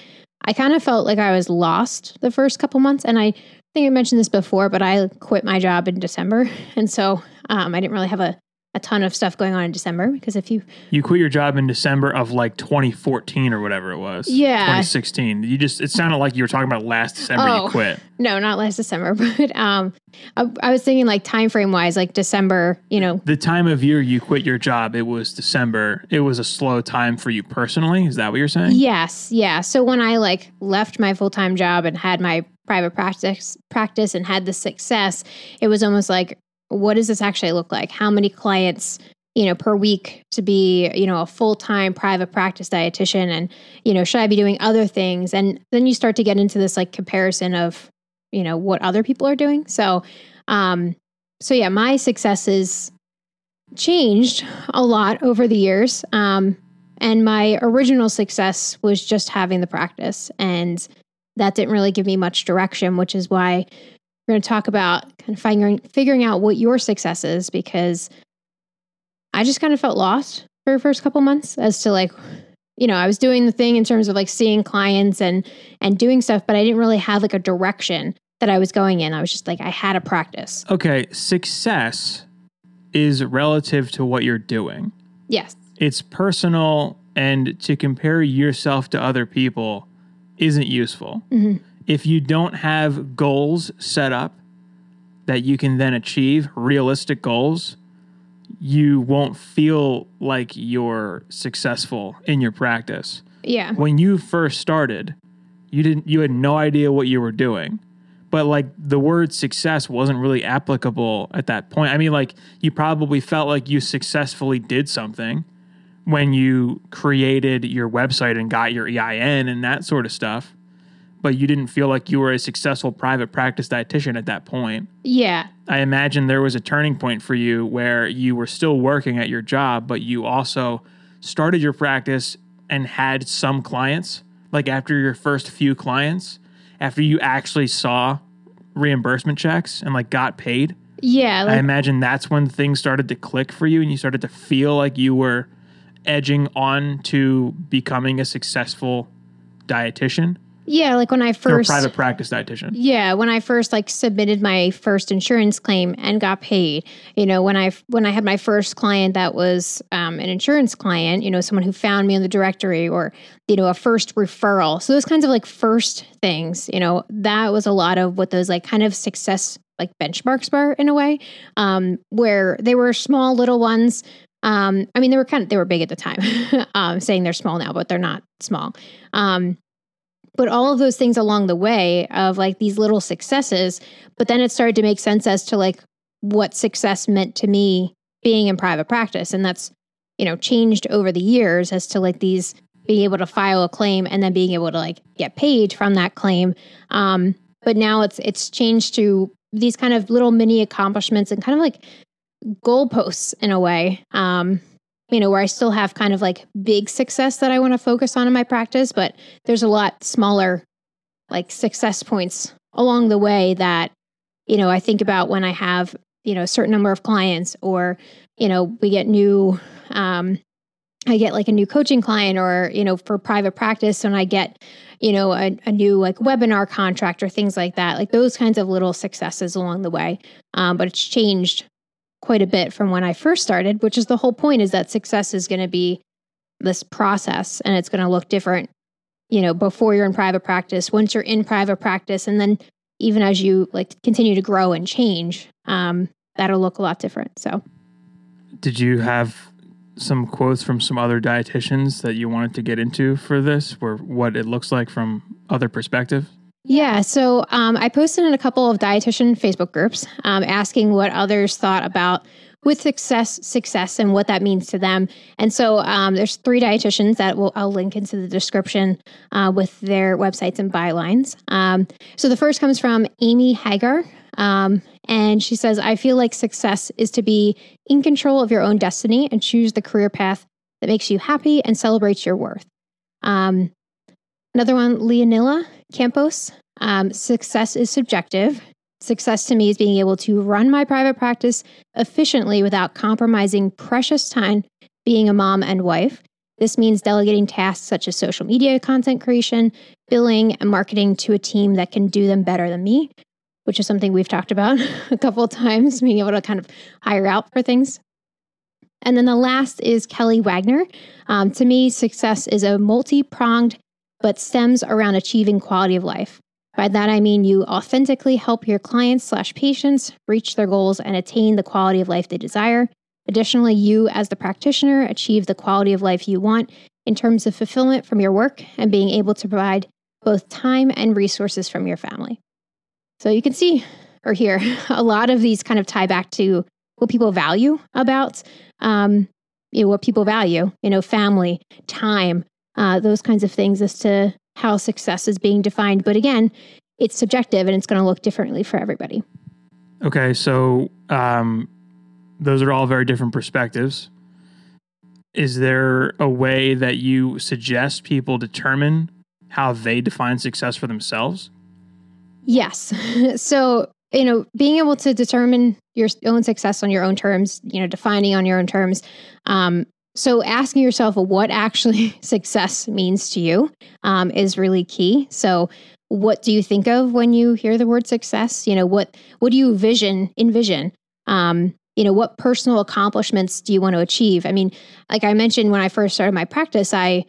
i 0.45 0.53
kind 0.53 0.73
of 0.73 0.83
felt 0.83 1.05
like 1.05 1.19
i 1.19 1.31
was 1.31 1.49
lost 1.49 2.19
the 2.21 2.31
first 2.31 2.59
couple 2.59 2.79
months. 2.79 3.05
And 3.05 3.17
i 3.17 3.33
think 3.77 3.85
I 3.85 3.89
mentioned 3.91 4.19
this 4.19 4.29
before, 4.29 4.69
but 4.69 4.81
I 4.81 5.07
quit 5.19 5.43
my 5.43 5.59
job 5.59 5.87
in 5.87 5.99
December. 5.99 6.49
And 6.75 6.89
so 6.89 7.21
um, 7.49 7.75
I 7.75 7.79
didn't 7.79 7.93
really 7.93 8.07
have 8.07 8.19
a, 8.19 8.37
a 8.77 8.79
ton 8.79 9.01
of 9.01 9.13
stuff 9.13 9.35
going 9.35 9.55
on 9.55 9.63
in 9.63 9.71
December 9.71 10.07
because 10.11 10.35
if 10.35 10.51
you 10.51 10.61
you 10.91 11.01
quit 11.01 11.19
your 11.19 11.29
job 11.29 11.57
in 11.57 11.65
December 11.65 12.11
of 12.11 12.31
like 12.31 12.55
2014 12.57 13.51
or 13.51 13.59
whatever 13.59 13.91
it 13.91 13.97
was, 13.97 14.29
yeah, 14.29 14.65
2016. 14.65 15.43
You 15.43 15.57
just 15.57 15.81
it 15.81 15.89
sounded 15.89 16.17
like 16.17 16.35
you 16.35 16.43
were 16.43 16.47
talking 16.47 16.67
about 16.67 16.85
last 16.85 17.15
December 17.15 17.43
oh, 17.47 17.65
you 17.65 17.71
quit. 17.71 17.99
No, 18.19 18.37
not 18.39 18.59
last 18.59 18.75
December, 18.75 19.15
but 19.37 19.55
um, 19.55 19.93
I, 20.37 20.45
I, 20.61 20.71
was 20.71 20.83
thinking 20.83 21.07
like 21.07 21.23
time 21.23 21.49
frame 21.49 21.71
wise, 21.71 21.97
like 21.97 22.13
December. 22.13 22.79
You 22.89 22.99
know, 22.99 23.19
the 23.25 23.35
time 23.35 23.65
of 23.65 23.83
year 23.83 23.99
you 23.99 24.21
quit 24.21 24.45
your 24.45 24.59
job, 24.59 24.95
it 24.95 25.01
was 25.01 25.33
December. 25.33 26.05
It 26.11 26.19
was 26.19 26.37
a 26.37 26.43
slow 26.43 26.79
time 26.79 27.17
for 27.17 27.31
you 27.31 27.41
personally. 27.41 28.05
Is 28.05 28.15
that 28.17 28.31
what 28.31 28.37
you're 28.37 28.47
saying? 28.47 28.73
Yes, 28.73 29.31
yeah. 29.31 29.61
So 29.61 29.83
when 29.83 30.01
I 30.01 30.17
like 30.17 30.51
left 30.59 30.99
my 30.99 31.15
full 31.15 31.31
time 31.31 31.55
job 31.55 31.85
and 31.85 31.97
had 31.97 32.21
my 32.21 32.45
private 32.67 32.91
practice 32.91 33.57
practice 33.69 34.13
and 34.13 34.27
had 34.27 34.45
the 34.45 34.53
success, 34.53 35.23
it 35.61 35.67
was 35.67 35.81
almost 35.81 36.09
like, 36.09 36.37
what 36.69 36.95
does 36.95 37.07
this 37.07 37.21
actually 37.21 37.51
look 37.51 37.71
like? 37.71 37.91
How 37.91 38.09
many 38.09 38.29
clients, 38.29 38.99
you 39.35 39.45
know, 39.45 39.55
per 39.55 39.75
week 39.75 40.23
to 40.31 40.41
be, 40.41 40.91
you 40.93 41.07
know, 41.07 41.21
a 41.21 41.25
full-time 41.25 41.93
private 41.93 42.31
practice 42.31 42.69
dietitian 42.69 43.27
and, 43.27 43.49
you 43.85 43.93
know, 43.93 44.03
should 44.03 44.21
I 44.21 44.27
be 44.27 44.35
doing 44.35 44.57
other 44.59 44.87
things? 44.87 45.33
And 45.33 45.59
then 45.71 45.87
you 45.87 45.93
start 45.93 46.15
to 46.17 46.23
get 46.23 46.37
into 46.37 46.57
this 46.57 46.75
like 46.75 46.91
comparison 46.91 47.53
of, 47.53 47.89
you 48.31 48.43
know, 48.43 48.57
what 48.57 48.81
other 48.81 49.03
people 49.03 49.27
are 49.27 49.35
doing. 49.35 49.65
So, 49.67 50.03
um, 50.47 50.95
so 51.39 51.53
yeah, 51.53 51.69
my 51.69 51.97
successes 51.97 52.91
changed 53.75 54.45
a 54.73 54.83
lot 54.83 55.21
over 55.23 55.47
the 55.47 55.57
years. 55.57 56.03
Um, 56.11 56.57
and 56.99 57.23
my 57.23 57.59
original 57.61 58.09
success 58.09 58.77
was 58.81 59.05
just 59.05 59.29
having 59.29 59.61
the 59.61 59.67
practice 59.67 60.31
and 60.39 60.87
that 61.35 61.53
didn't 61.53 61.71
really 61.71 61.91
give 61.91 62.07
me 62.07 62.17
much 62.17 62.45
direction, 62.45 62.97
which 62.97 63.13
is 63.13 63.29
why 63.29 63.67
we're 64.27 64.33
going 64.33 64.41
to 64.41 64.47
talk 64.49 64.67
about 64.67 65.17
kind 65.17 65.37
of 65.37 65.41
figuring 65.41 65.79
figuring 65.79 66.23
out 66.23 66.41
what 66.41 66.57
your 66.57 66.77
success 66.77 67.23
is 67.23 67.49
because 67.49 68.09
I 69.33 69.43
just 69.43 69.61
kind 69.61 69.73
of 69.73 69.79
felt 69.79 69.97
lost 69.97 70.45
for 70.65 70.73
the 70.73 70.79
first 70.79 71.01
couple 71.01 71.21
months 71.21 71.57
as 71.57 71.81
to 71.83 71.91
like 71.91 72.11
you 72.79 72.85
know, 72.85 72.95
I 72.95 73.07
was 73.07 73.17
doing 73.17 73.47
the 73.47 73.51
thing 73.51 73.75
in 73.75 73.83
terms 73.83 74.07
of 74.07 74.15
like 74.15 74.29
seeing 74.29 74.63
clients 74.63 75.19
and 75.19 75.45
and 75.81 75.97
doing 75.97 76.21
stuff, 76.21 76.43
but 76.45 76.55
I 76.55 76.63
didn't 76.63 76.77
really 76.77 76.97
have 76.97 77.21
like 77.21 77.33
a 77.33 77.39
direction 77.39 78.15
that 78.39 78.49
I 78.49 78.59
was 78.59 78.71
going 78.71 78.99
in. 78.99 79.13
I 79.13 79.21
was 79.21 79.31
just 79.31 79.47
like 79.47 79.59
I 79.61 79.69
had 79.69 79.95
a 79.95 80.01
practice. 80.01 80.63
Okay, 80.69 81.07
success 81.11 82.25
is 82.93 83.23
relative 83.23 83.91
to 83.91 84.05
what 84.05 84.23
you're 84.23 84.37
doing. 84.37 84.91
Yes. 85.27 85.55
It's 85.77 86.01
personal 86.01 86.97
and 87.15 87.59
to 87.61 87.75
compare 87.75 88.21
yourself 88.21 88.89
to 88.91 89.01
other 89.01 89.25
people 89.25 89.87
isn't 90.37 90.67
useful. 90.67 91.23
Mm-hmm. 91.31 91.63
If 91.87 92.05
you 92.05 92.19
don't 92.19 92.53
have 92.55 93.15
goals 93.15 93.71
set 93.79 94.11
up 94.11 94.33
that 95.25 95.43
you 95.43 95.57
can 95.57 95.77
then 95.77 95.93
achieve, 95.93 96.47
realistic 96.55 97.21
goals, 97.21 97.77
you 98.59 99.01
won't 99.01 99.35
feel 99.35 100.07
like 100.19 100.51
you're 100.55 101.23
successful 101.29 102.15
in 102.25 102.39
your 102.41 102.51
practice. 102.51 103.21
Yeah. 103.43 103.73
When 103.73 103.97
you 103.97 104.17
first 104.17 104.59
started, 104.61 105.15
you 105.71 105.83
didn't 105.83 106.07
you 106.07 106.19
had 106.21 106.31
no 106.31 106.57
idea 106.57 106.91
what 106.91 107.07
you 107.07 107.19
were 107.21 107.31
doing. 107.31 107.79
but 108.29 108.45
like 108.45 108.65
the 108.77 108.99
word 108.99 109.33
success 109.33 109.89
wasn't 109.89 110.19
really 110.19 110.43
applicable 110.43 111.29
at 111.33 111.47
that 111.47 111.69
point. 111.69 111.91
I 111.91 111.97
mean, 111.97 112.11
like 112.11 112.33
you 112.59 112.71
probably 112.71 113.21
felt 113.21 113.47
like 113.47 113.69
you 113.69 113.79
successfully 113.79 114.59
did 114.59 114.89
something 114.89 115.45
when 116.03 116.33
you 116.33 116.81
created 116.89 117.63
your 117.65 117.89
website 117.89 118.37
and 118.39 118.49
got 118.49 118.73
your 118.73 118.87
EIN 118.87 119.47
and 119.47 119.63
that 119.63 119.85
sort 119.85 120.05
of 120.05 120.11
stuff, 120.11 120.53
but 121.21 121.37
you 121.37 121.47
didn't 121.47 121.67
feel 121.67 121.87
like 121.87 122.09
you 122.09 122.19
were 122.19 122.31
a 122.31 122.39
successful 122.39 122.91
private 122.91 123.31
practice 123.31 123.67
dietitian 123.67 124.17
at 124.17 124.25
that 124.25 124.45
point. 124.45 124.87
Yeah. 125.03 125.47
I 125.67 125.79
imagine 125.79 126.27
there 126.27 126.41
was 126.41 126.55
a 126.55 126.59
turning 126.59 126.97
point 126.97 127.21
for 127.21 127.35
you 127.35 127.65
where 127.65 128.07
you 128.07 128.35
were 128.35 128.47
still 128.47 128.79
working 128.79 129.17
at 129.17 129.29
your 129.29 129.41
job, 129.41 129.87
but 129.87 130.01
you 130.01 130.25
also 130.25 130.81
started 131.19 131.61
your 131.61 131.73
practice 131.73 132.37
and 132.69 132.87
had 132.87 133.27
some 133.27 133.61
clients. 133.61 134.23
Like 134.51 134.69
after 134.69 134.97
your 134.97 135.13
first 135.13 135.49
few 135.49 135.75
clients, 135.75 136.39
after 136.79 137.01
you 137.01 137.19
actually 137.19 137.67
saw 137.67 138.19
reimbursement 138.75 139.39
checks 139.39 139.81
and 139.81 139.93
like 139.93 140.09
got 140.09 140.37
paid. 140.37 140.75
Yeah. 141.01 141.45
I 141.47 141.57
imagine 141.57 141.99
that's 141.99 142.29
when 142.29 142.47
things 142.47 142.79
started 142.79 143.07
to 143.09 143.15
click 143.15 143.51
for 143.51 143.67
you 143.67 143.81
and 143.81 143.91
you 143.91 143.97
started 143.97 144.21
to 144.21 144.27
feel 144.27 144.75
like 144.75 144.97
you 144.97 145.15
were 145.15 145.47
edging 146.05 146.47
on 146.55 146.99
to 146.99 147.51
becoming 147.69 148.19
a 148.19 148.25
successful 148.25 149.07
dietitian 149.65 150.37
yeah, 150.67 150.95
like 150.95 151.11
when 151.11 151.21
I 151.21 151.31
first 151.31 151.69
private 151.69 151.93
practice 151.93 152.29
dietitian. 152.29 152.71
Yeah, 152.73 153.13
when 153.13 153.29
I 153.29 153.39
first 153.39 153.71
like 153.71 153.89
submitted 153.89 154.41
my 154.41 154.71
first 154.71 155.13
insurance 155.13 155.59
claim 155.59 155.95
and 155.97 156.19
got 156.19 156.41
paid, 156.41 156.85
you 157.15 157.25
know, 157.25 157.41
when 157.41 157.55
I 157.55 157.71
when 157.87 158.05
I 158.05 158.11
had 158.11 158.25
my 158.25 158.35
first 158.35 158.75
client 158.75 159.13
that 159.13 159.33
was 159.33 159.81
um, 159.93 160.19
an 160.19 160.29
insurance 160.29 160.75
client, 160.75 161.23
you 161.23 161.31
know, 161.31 161.39
someone 161.39 161.63
who 161.63 161.71
found 161.71 162.05
me 162.05 162.15
in 162.15 162.21
the 162.21 162.27
directory 162.27 162.87
or 162.87 163.13
you 163.47 163.55
know 163.55 163.67
a 163.67 163.73
first 163.73 164.13
referral. 164.15 164.81
So 164.81 164.91
those 164.91 165.05
kinds 165.05 165.23
of 165.23 165.29
like 165.29 165.45
first 165.45 166.05
things, 166.21 166.69
you 166.73 166.81
know, 166.81 167.03
that 167.09 167.53
was 167.53 167.65
a 167.65 167.71
lot 167.71 167.97
of 167.97 168.17
what 168.17 168.31
those 168.31 168.49
like 168.49 168.65
kind 168.65 168.83
of 168.83 168.93
success 168.93 169.57
like 169.79 169.91
benchmarks 170.01 170.51
were 170.51 170.73
in 170.73 170.89
a 170.89 170.93
way, 170.93 171.19
um, 171.55 171.97
where 172.09 172.57
they 172.61 172.75
were 172.75 172.91
small 172.91 173.35
little 173.35 173.59
ones. 173.59 174.03
Um, 174.43 174.87
I 174.93 174.99
mean, 174.99 175.11
they 175.11 175.17
were 175.17 175.25
kind 175.25 175.43
of 175.43 175.49
they 175.49 175.57
were 175.57 175.65
big 175.65 175.81
at 175.81 175.87
the 175.87 175.95
time. 175.95 176.19
um, 176.75 176.99
saying 176.99 177.23
they're 177.23 177.31
small 177.31 177.57
now, 177.57 177.71
but 177.71 177.87
they're 177.87 177.97
not 177.97 178.23
small. 178.41 178.73
Um, 179.13 179.57
but 180.37 180.47
all 180.47 180.71
of 180.71 180.79
those 180.79 180.95
things 180.95 181.17
along 181.17 181.47
the 181.47 181.55
way 181.55 182.07
of 182.07 182.37
like 182.37 182.59
these 182.59 182.77
little 182.77 183.01
successes 183.01 183.81
but 184.17 184.27
then 184.27 184.39
it 184.39 184.51
started 184.51 184.75
to 184.75 184.81
make 184.81 184.99
sense 184.99 185.27
as 185.27 185.43
to 185.43 185.57
like 185.57 185.83
what 186.21 186.53
success 186.53 187.07
meant 187.07 187.35
to 187.35 187.47
me 187.47 187.93
being 188.23 188.47
in 188.47 188.57
private 188.57 188.87
practice. 188.87 189.33
And 189.33 189.45
that's 189.45 189.71
you 190.17 190.25
know 190.25 190.35
changed 190.35 190.87
over 190.89 191.11
the 191.11 191.21
years 191.21 191.71
as 191.71 191.87
to 191.87 191.99
like 191.99 192.19
these 192.19 192.55
being 192.87 193.03
able 193.03 193.17
to 193.17 193.25
file 193.25 193.63
a 193.63 193.69
claim 193.69 194.07
and 194.09 194.23
then 194.23 194.33
being 194.33 194.53
able 194.53 194.71
to 194.71 194.77
like 194.77 194.99
get 195.17 195.35
paid 195.35 195.73
from 195.73 195.93
that 195.93 196.15
claim. 196.15 196.53
Um 196.89 197.35
but 197.63 197.77
now 197.77 198.01
it's 198.01 198.19
it's 198.19 198.49
changed 198.49 198.95
to 198.95 199.31
these 199.53 199.75
kind 199.75 199.93
of 199.93 200.09
little 200.09 200.31
mini 200.31 200.61
accomplishments 200.61 201.31
and 201.31 201.43
kind 201.43 201.57
of 201.57 201.61
like 201.61 201.85
goalposts 202.65 203.33
in 203.41 203.51
a 203.51 203.59
way. 203.59 204.03
Um 204.11 204.59
you 205.09 205.19
know, 205.19 205.29
where 205.29 205.41
I 205.41 205.45
still 205.45 205.71
have 205.71 205.93
kind 205.93 206.13
of 206.13 206.21
like 206.21 206.45
big 206.61 206.89
success 206.89 207.37
that 207.37 207.51
I 207.51 207.59
want 207.59 207.73
to 207.73 207.77
focus 207.77 208.17
on 208.17 208.27
in 208.27 208.33
my 208.33 208.43
practice, 208.43 208.91
but 208.91 209.15
there's 209.45 209.63
a 209.63 209.67
lot 209.67 210.03
smaller 210.03 210.63
like 211.29 211.51
success 211.51 212.03
points 212.03 212.53
along 212.73 213.09
the 213.09 213.17
way 213.17 213.53
that, 213.55 213.91
you 214.45 214.57
know, 214.57 214.69
I 214.69 214.79
think 214.79 215.01
about 215.01 215.29
when 215.29 215.43
I 215.43 215.51
have, 215.51 215.95
you 216.23 216.35
know, 216.35 216.43
a 216.43 216.47
certain 216.47 216.71
number 216.71 216.91
of 216.91 217.03
clients 217.03 217.55
or, 217.61 217.97
you 218.37 218.49
know, 218.49 218.77
we 218.81 218.89
get 218.89 219.07
new, 219.07 219.59
um, 219.91 220.39
I 221.05 221.17
get 221.17 221.33
like 221.33 221.47
a 221.47 221.53
new 221.53 221.65
coaching 221.65 222.01
client 222.01 222.37
or, 222.37 222.69
you 222.73 222.83
know, 222.83 222.97
for 222.97 223.17
private 223.17 223.55
practice 223.55 224.03
and 224.03 224.15
I 224.15 224.25
get, 224.25 224.61
you 224.99 225.13
know, 225.13 225.31
a, 225.31 225.57
a 225.65 225.71
new 225.71 225.97
like 225.97 226.17
webinar 226.17 226.67
contract 226.67 227.23
or 227.23 227.29
things 227.29 227.55
like 227.55 227.75
that, 227.75 227.97
like 227.97 228.11
those 228.11 228.35
kinds 228.35 228.57
of 228.57 228.67
little 228.67 228.93
successes 228.93 229.55
along 229.55 229.83
the 229.83 229.89
way. 229.89 230.19
Um, 230.53 230.75
but 230.75 230.87
it's 230.87 231.05
changed 231.05 231.65
quite 232.27 232.41
a 232.41 232.45
bit 232.47 232.73
from 232.73 232.91
when 232.91 233.05
I 233.05 233.13
first 233.13 233.41
started, 233.41 233.81
which 233.81 233.97
is 233.97 234.07
the 234.07 234.17
whole 234.17 234.33
point 234.33 234.61
is 234.61 234.71
that 234.71 234.91
success 234.91 235.33
is 235.33 235.47
going 235.47 235.61
to 235.61 235.67
be 235.69 236.01
this 236.59 236.83
process 236.83 237.61
and 237.61 237.73
it's 237.77 237.87
going 237.87 238.03
to 238.03 238.09
look 238.09 238.27
different, 238.27 238.69
you 239.29 239.41
know, 239.41 239.53
before 239.53 239.95
you're 239.95 240.05
in 240.05 240.13
private 240.13 240.41
practice, 240.41 240.91
once 240.91 241.13
you're 241.13 241.23
in 241.23 241.45
private 241.45 241.77
practice, 241.77 242.27
and 242.27 242.37
then 242.37 242.59
even 242.99 243.21
as 243.21 243.41
you 243.41 243.69
like 243.71 243.95
continue 244.01 244.35
to 244.35 244.41
grow 244.41 244.73
and 244.73 244.85
change, 244.85 245.47
um, 245.67 246.09
that'll 246.35 246.59
look 246.59 246.79
a 246.79 246.81
lot 246.81 246.99
different. 246.99 247.39
So, 247.39 247.63
Did 248.59 248.77
you 248.77 248.99
have 248.99 249.37
some 249.95 250.27
quotes 250.27 250.61
from 250.61 250.81
some 250.81 250.97
other 250.97 251.21
dietitians 251.21 252.01
that 252.01 252.15
you 252.15 252.27
wanted 252.27 252.53
to 252.55 252.61
get 252.61 252.77
into 252.77 253.15
for 253.15 253.39
this, 253.39 253.77
or 253.79 253.95
what 253.95 254.35
it 254.35 254.45
looks 254.45 254.69
like 254.69 254.89
from 254.89 255.23
other 255.49 255.69
perspectives? 255.69 256.27
Yeah, 256.69 256.99
so 256.99 257.45
um, 257.49 257.77
I 257.77 257.87
posted 257.87 258.25
in 258.25 258.33
a 258.33 258.37
couple 258.37 258.69
of 258.69 258.77
dietitian 258.77 259.39
Facebook 259.39 259.71
groups 259.71 260.05
um, 260.25 260.43
asking 260.43 260.91
what 260.91 261.13
others 261.13 261.55
thought 261.55 261.85
about 261.85 262.27
with 262.65 262.81
success, 262.81 263.39
success, 263.41 263.99
and 263.99 264.11
what 264.11 264.27
that 264.27 264.41
means 264.41 264.67
to 264.67 264.77
them. 264.77 265.07
And 265.39 265.53
so 265.53 265.77
um, 265.77 266.15
there's 266.15 266.35
three 266.35 266.59
dietitians 266.59 267.15
that 267.15 267.37
will 267.37 267.53
I'll 267.55 267.71
link 267.71 267.95
into 267.95 268.17
the 268.17 268.27
description 268.27 268.99
uh, 269.31 269.49
with 269.55 269.79
their 269.79 270.17
websites 270.17 270.59
and 270.59 270.69
bylines. 270.69 271.37
Um, 271.47 271.87
so 272.17 272.27
the 272.27 272.35
first 272.35 272.59
comes 272.59 272.79
from 272.79 273.07
Amy 273.21 273.53
Hagar. 273.53 274.03
Um, 274.37 274.81
and 275.07 275.41
she 275.41 275.55
says, 275.55 275.79
I 275.79 275.95
feel 275.95 276.17
like 276.17 276.33
success 276.33 276.91
is 276.97 277.11
to 277.11 277.21
be 277.21 277.55
in 277.85 278.03
control 278.03 278.41
of 278.41 278.51
your 278.51 278.61
own 278.61 278.77
destiny 278.77 279.29
and 279.31 279.41
choose 279.41 279.71
the 279.71 279.81
career 279.81 280.09
path 280.09 280.45
that 280.81 280.87
makes 280.87 281.09
you 281.09 281.17
happy 281.17 281.63
and 281.63 281.77
celebrates 281.77 282.25
your 282.25 282.35
worth. 282.35 282.65
Um, 283.23 283.71
Another 284.57 284.73
one, 284.73 284.97
Leonilla 284.97 285.65
Campos. 285.93 286.51
Um, 286.79 287.11
success 287.11 287.75
is 287.75 287.89
subjective. 287.89 288.61
Success 288.99 289.45
to 289.45 289.55
me 289.55 289.69
is 289.69 289.77
being 289.77 289.97
able 289.99 290.17
to 290.17 290.41
run 290.41 290.69
my 290.69 290.83
private 290.83 291.17
practice 291.17 291.63
efficiently 291.95 292.63
without 292.63 292.95
compromising 292.95 293.71
precious 293.71 294.29
time 294.29 294.63
being 295.05 295.29
a 295.29 295.33
mom 295.33 295.63
and 295.63 295.83
wife. 295.83 296.21
This 296.57 296.77
means 296.77 297.01
delegating 297.01 297.45
tasks 297.45 297.85
such 297.85 298.07
as 298.07 298.15
social 298.15 298.45
media 298.45 298.79
content 298.79 299.21
creation, 299.21 299.71
billing, 300.09 300.55
and 300.55 300.69
marketing 300.69 301.15
to 301.17 301.33
a 301.33 301.39
team 301.39 301.75
that 301.75 301.91
can 301.91 302.07
do 302.07 302.27
them 302.27 302.41
better 302.41 302.69
than 302.69 302.83
me, 302.83 303.11
which 303.65 303.79
is 303.79 303.85
something 303.85 304.11
we've 304.11 304.27
talked 304.27 304.51
about 304.51 304.79
a 305.11 305.17
couple 305.17 305.43
of 305.43 305.51
times, 305.51 306.01
being 306.01 306.19
able 306.19 306.31
to 306.31 306.41
kind 306.41 306.59
of 306.59 306.67
hire 307.03 307.27
out 307.27 307.51
for 307.53 307.61
things. 307.61 307.99
And 309.03 309.15
then 309.15 309.25
the 309.25 309.35
last 309.35 309.79
is 309.81 310.07
Kelly 310.07 310.41
Wagner. 310.41 310.85
Um, 311.27 311.51
to 311.51 311.65
me, 311.65 311.91
success 311.91 312.47
is 312.47 312.63
a 312.63 312.79
multi 312.79 313.21
pronged 313.21 313.77
but 314.19 314.39
stems 314.39 314.83
around 314.83 315.15
achieving 315.15 315.59
quality 315.59 315.95
of 315.95 316.03
life. 316.03 316.39
By 316.75 316.87
that 316.89 317.09
I 317.09 317.19
mean 317.19 317.43
you 317.43 317.63
authentically 317.63 318.35
help 318.35 318.67
your 318.67 318.79
clients 318.79 319.25
slash 319.25 319.53
patients 319.55 320.11
reach 320.27 320.55
their 320.55 320.67
goals 320.67 320.99
and 320.99 321.15
attain 321.15 321.55
the 321.55 321.63
quality 321.63 322.01
of 322.01 322.07
life 322.07 322.27
they 322.27 322.37
desire. 322.37 322.87
Additionally, 323.27 323.73
you 323.73 324.07
as 324.09 324.29
the 324.29 324.35
practitioner 324.35 325.01
achieve 325.03 325.47
the 325.47 325.55
quality 325.55 325.93
of 325.93 326.01
life 326.01 326.27
you 326.27 326.39
want 326.39 326.71
in 327.05 327.15
terms 327.15 327.47
of 327.47 327.55
fulfillment 327.55 328.05
from 328.05 328.21
your 328.21 328.31
work 328.31 328.63
and 328.77 328.91
being 328.91 329.09
able 329.09 329.33
to 329.33 329.47
provide 329.47 329.87
both 330.21 330.47
time 330.49 330.91
and 330.95 331.17
resources 331.17 331.67
from 331.67 331.87
your 331.87 331.97
family. 331.97 332.39
So 333.19 333.29
you 333.29 333.41
can 333.41 333.53
see 333.53 333.83
or 334.25 334.33
hear 334.33 334.61
a 334.89 335.03
lot 335.03 335.29
of 335.29 335.41
these 335.41 335.63
kind 335.63 335.79
of 335.79 335.85
tie 335.85 336.07
back 336.07 336.29
to 336.31 336.65
what 336.97 337.09
people 337.09 337.31
value 337.31 337.79
about 337.93 338.43
um, 338.79 339.27
you 339.71 339.83
know, 339.83 339.89
what 339.89 340.01
people 340.01 340.25
value, 340.25 340.71
you 340.81 340.89
know, 340.89 341.01
family, 341.01 341.61
time, 341.87 342.45
uh, 342.77 342.99
those 342.99 343.21
kinds 343.21 343.43
of 343.43 343.51
things 343.51 343.81
as 343.81 343.99
to 343.99 344.33
how 344.55 344.77
success 344.77 345.27
is 345.27 345.37
being 345.37 345.61
defined. 345.61 346.03
But 346.03 346.15
again, 346.15 346.51
it's 346.99 347.15
subjective 347.15 347.67
and 347.67 347.75
it's 347.75 347.85
going 347.85 347.99
to 347.99 348.05
look 348.05 348.21
differently 348.21 348.63
for 348.63 348.77
everybody. 348.77 349.23
Okay, 350.03 350.33
so 350.33 350.89
um, 351.09 351.67
those 352.39 352.61
are 352.61 352.71
all 352.71 352.85
very 352.85 353.05
different 353.05 353.33
perspectives. 353.33 354.09
Is 355.33 355.59
there 355.59 356.13
a 356.19 356.29
way 356.29 356.73
that 356.73 356.97
you 356.97 357.39
suggest 357.39 358.03
people 358.03 358.37
determine 358.37 359.11
how 359.49 359.73
they 359.73 360.01
define 360.01 360.39
success 360.39 360.75
for 360.75 360.87
themselves? 360.87 361.51
Yes. 362.45 362.93
so, 363.41 363.91
you 364.11 364.23
know, 364.23 364.45
being 364.55 364.77
able 364.77 364.95
to 364.97 365.13
determine 365.13 365.77
your 365.95 366.09
own 366.25 366.43
success 366.43 366.81
on 366.81 366.89
your 366.89 367.03
own 367.03 367.15
terms, 367.15 367.61
you 367.63 367.79
know, 367.79 367.87
defining 367.87 368.35
on 368.35 368.45
your 368.45 368.59
own 368.59 368.67
terms, 368.67 369.03
um, 369.45 369.85
so, 370.17 370.43
asking 370.43 370.81
yourself 370.81 371.15
what 371.15 371.51
actually 371.51 372.17
success 372.21 372.87
means 372.87 373.29
to 373.31 373.39
you 373.39 373.71
um, 374.01 374.31
is 374.31 374.57
really 374.57 374.83
key. 374.83 375.27
So, 375.29 375.69
what 376.09 376.41
do 376.41 376.51
you 376.51 376.63
think 376.63 376.87
of 376.87 377.13
when 377.13 377.33
you 377.33 377.53
hear 377.53 377.77
the 377.77 377.85
word 377.85 378.07
success? 378.07 378.65
You 378.65 378.73
know, 378.73 378.87
what 378.87 379.15
what 379.39 379.51
do 379.51 379.57
you 379.57 379.75
vision 379.75 380.33
envision? 380.35 380.91
Um, 381.27 381.75
you 381.95 382.03
know, 382.03 382.13
what 382.13 382.37
personal 382.39 382.79
accomplishments 382.79 383.61
do 383.61 383.73
you 383.73 383.79
want 383.79 383.93
to 383.93 383.99
achieve? 383.99 384.47
I 384.47 384.51
mean, 384.51 384.71
like 385.11 385.23
I 385.23 385.35
mentioned 385.35 385.69
when 385.69 385.81
I 385.81 385.89
first 385.89 386.15
started 386.15 386.33
my 386.33 386.45
practice, 386.45 386.95
I 386.95 387.25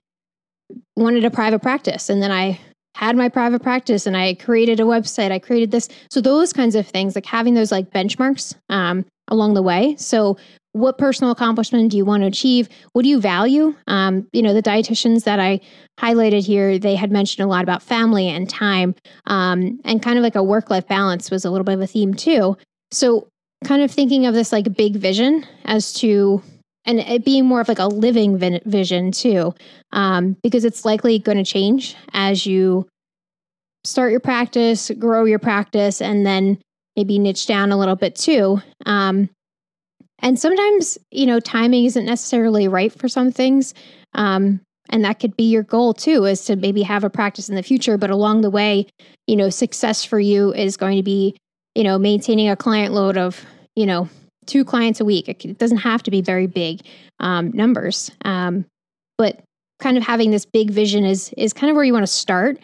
wanted 0.96 1.26
a 1.26 1.30
private 1.30 1.60
practice, 1.60 2.08
and 2.08 2.22
then 2.22 2.30
I 2.30 2.58
had 2.94 3.16
my 3.16 3.28
private 3.28 3.62
practice, 3.62 4.06
and 4.06 4.16
I 4.16 4.32
created 4.32 4.80
a 4.80 4.84
website. 4.84 5.30
I 5.30 5.38
created 5.38 5.72
this. 5.72 5.90
So 6.10 6.22
those 6.22 6.54
kinds 6.54 6.74
of 6.74 6.88
things, 6.88 7.14
like 7.14 7.26
having 7.26 7.52
those 7.52 7.70
like 7.70 7.90
benchmarks 7.90 8.54
um, 8.70 9.04
along 9.28 9.52
the 9.52 9.62
way. 9.62 9.94
So 9.96 10.38
what 10.72 10.98
personal 10.98 11.30
accomplishment 11.30 11.90
do 11.90 11.96
you 11.96 12.04
want 12.04 12.22
to 12.22 12.26
achieve? 12.26 12.68
What 12.92 13.02
do 13.02 13.08
you 13.08 13.20
value? 13.20 13.74
Um, 13.86 14.28
you 14.32 14.42
know, 14.42 14.54
the 14.54 14.62
dietitians 14.62 15.24
that 15.24 15.40
I 15.40 15.60
highlighted 15.98 16.44
here, 16.44 16.78
they 16.78 16.94
had 16.94 17.10
mentioned 17.10 17.44
a 17.44 17.48
lot 17.48 17.62
about 17.62 17.82
family 17.82 18.28
and 18.28 18.48
time, 18.48 18.94
um, 19.26 19.80
and 19.84 20.02
kind 20.02 20.18
of 20.18 20.22
like 20.22 20.36
a 20.36 20.42
work 20.42 20.70
life 20.70 20.86
balance 20.86 21.30
was 21.30 21.44
a 21.44 21.50
little 21.50 21.64
bit 21.64 21.74
of 21.74 21.80
a 21.80 21.86
theme 21.86 22.14
too. 22.14 22.56
So, 22.90 23.28
kind 23.64 23.82
of 23.82 23.90
thinking 23.90 24.26
of 24.26 24.34
this 24.34 24.52
like 24.52 24.76
big 24.76 24.96
vision 24.96 25.44
as 25.64 25.92
to 25.94 26.42
and 26.84 27.00
it 27.00 27.24
being 27.24 27.44
more 27.44 27.60
of 27.60 27.68
like 27.68 27.78
a 27.78 27.86
living 27.86 28.38
vision 28.64 29.12
too, 29.12 29.54
um, 29.92 30.36
because 30.42 30.64
it's 30.64 30.86
likely 30.86 31.18
going 31.18 31.36
to 31.36 31.44
change 31.44 31.96
as 32.14 32.46
you 32.46 32.88
start 33.84 34.10
your 34.10 34.20
practice, 34.20 34.90
grow 34.98 35.24
your 35.24 35.38
practice, 35.38 36.00
and 36.00 36.24
then 36.24 36.58
maybe 36.96 37.18
niche 37.18 37.46
down 37.46 37.72
a 37.72 37.76
little 37.76 37.94
bit 37.94 38.14
too. 38.14 38.60
Um, 38.86 39.28
and 40.20 40.38
sometimes, 40.38 40.98
you 41.10 41.26
know, 41.26 41.40
timing 41.40 41.84
isn't 41.84 42.04
necessarily 42.04 42.68
right 42.68 42.92
for 42.92 43.08
some 43.08 43.30
things. 43.30 43.74
Um, 44.14 44.60
and 44.90 45.04
that 45.04 45.20
could 45.20 45.36
be 45.36 45.44
your 45.44 45.62
goal 45.62 45.92
too, 45.92 46.24
is 46.24 46.44
to 46.46 46.56
maybe 46.56 46.82
have 46.82 47.04
a 47.04 47.10
practice 47.10 47.48
in 47.48 47.54
the 47.54 47.62
future. 47.62 47.98
But 47.98 48.10
along 48.10 48.40
the 48.40 48.50
way, 48.50 48.86
you 49.26 49.36
know, 49.36 49.50
success 49.50 50.04
for 50.04 50.18
you 50.18 50.52
is 50.54 50.76
going 50.76 50.96
to 50.96 51.02
be, 51.02 51.36
you 51.74 51.84
know, 51.84 51.98
maintaining 51.98 52.48
a 52.48 52.56
client 52.56 52.94
load 52.94 53.16
of, 53.18 53.44
you 53.76 53.86
know, 53.86 54.08
two 54.46 54.64
clients 54.64 55.00
a 55.00 55.04
week. 55.04 55.28
It 55.28 55.58
doesn't 55.58 55.78
have 55.78 56.02
to 56.04 56.10
be 56.10 56.22
very 56.22 56.46
big 56.46 56.80
um, 57.20 57.50
numbers. 57.52 58.10
Um, 58.24 58.64
but 59.18 59.40
kind 59.78 59.96
of 59.96 60.02
having 60.02 60.30
this 60.30 60.44
big 60.44 60.70
vision 60.70 61.04
is 61.04 61.32
is 61.36 61.52
kind 61.52 61.70
of 61.70 61.76
where 61.76 61.84
you 61.84 61.92
want 61.92 62.04
to 62.04 62.12
start 62.12 62.58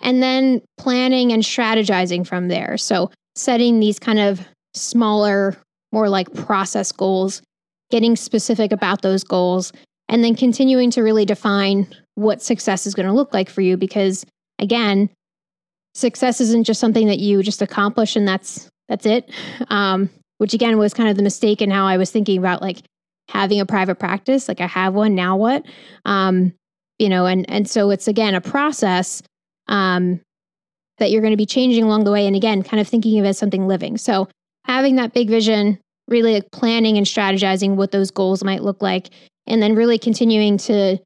and 0.00 0.22
then 0.22 0.60
planning 0.78 1.32
and 1.32 1.42
strategizing 1.42 2.26
from 2.26 2.48
there 2.48 2.76
so 2.76 3.10
setting 3.36 3.80
these 3.80 3.98
kind 3.98 4.18
of 4.18 4.46
smaller 4.74 5.56
more 5.92 6.08
like 6.08 6.32
process 6.34 6.90
goals, 6.90 7.42
getting 7.90 8.16
specific 8.16 8.72
about 8.72 9.02
those 9.02 9.22
goals, 9.22 9.72
and 10.08 10.24
then 10.24 10.34
continuing 10.34 10.90
to 10.90 11.02
really 11.02 11.24
define 11.24 11.86
what 12.14 12.42
success 12.42 12.86
is 12.86 12.94
going 12.94 13.06
to 13.06 13.12
look 13.12 13.32
like 13.32 13.48
for 13.48 13.60
you. 13.60 13.76
Because 13.76 14.24
again, 14.58 15.08
success 15.94 16.40
isn't 16.40 16.64
just 16.64 16.80
something 16.80 17.06
that 17.06 17.18
you 17.18 17.42
just 17.42 17.62
accomplish 17.62 18.16
and 18.16 18.26
that's 18.26 18.68
that's 18.88 19.06
it. 19.06 19.30
Um, 19.68 20.10
which 20.38 20.54
again 20.54 20.76
was 20.78 20.92
kind 20.92 21.08
of 21.08 21.16
the 21.16 21.22
mistake 21.22 21.62
in 21.62 21.70
how 21.70 21.86
I 21.86 21.96
was 21.96 22.10
thinking 22.10 22.38
about 22.38 22.62
like 22.62 22.78
having 23.28 23.60
a 23.60 23.66
private 23.66 23.98
practice. 23.98 24.48
Like 24.48 24.60
I 24.60 24.66
have 24.66 24.94
one 24.94 25.14
now, 25.14 25.36
what? 25.36 25.64
Um, 26.04 26.52
you 26.98 27.08
know, 27.08 27.26
and 27.26 27.48
and 27.48 27.68
so 27.68 27.90
it's 27.90 28.08
again 28.08 28.34
a 28.34 28.40
process 28.40 29.22
um, 29.68 30.20
that 30.98 31.10
you're 31.10 31.20
going 31.20 31.32
to 31.32 31.36
be 31.36 31.46
changing 31.46 31.84
along 31.84 32.04
the 32.04 32.12
way, 32.12 32.26
and 32.26 32.36
again, 32.36 32.62
kind 32.62 32.80
of 32.80 32.88
thinking 32.88 33.18
of 33.18 33.24
it 33.24 33.28
as 33.28 33.38
something 33.38 33.66
living. 33.66 33.96
So 33.96 34.28
having 34.64 34.96
that 34.96 35.12
big 35.12 35.28
vision, 35.28 35.78
really 36.08 36.34
like 36.34 36.50
planning 36.50 36.96
and 36.96 37.06
strategizing 37.06 37.76
what 37.76 37.90
those 37.90 38.10
goals 38.10 38.44
might 38.44 38.62
look 38.62 38.82
like, 38.82 39.10
and 39.46 39.62
then 39.62 39.74
really 39.74 39.98
continuing 39.98 40.58
to, 40.58 40.98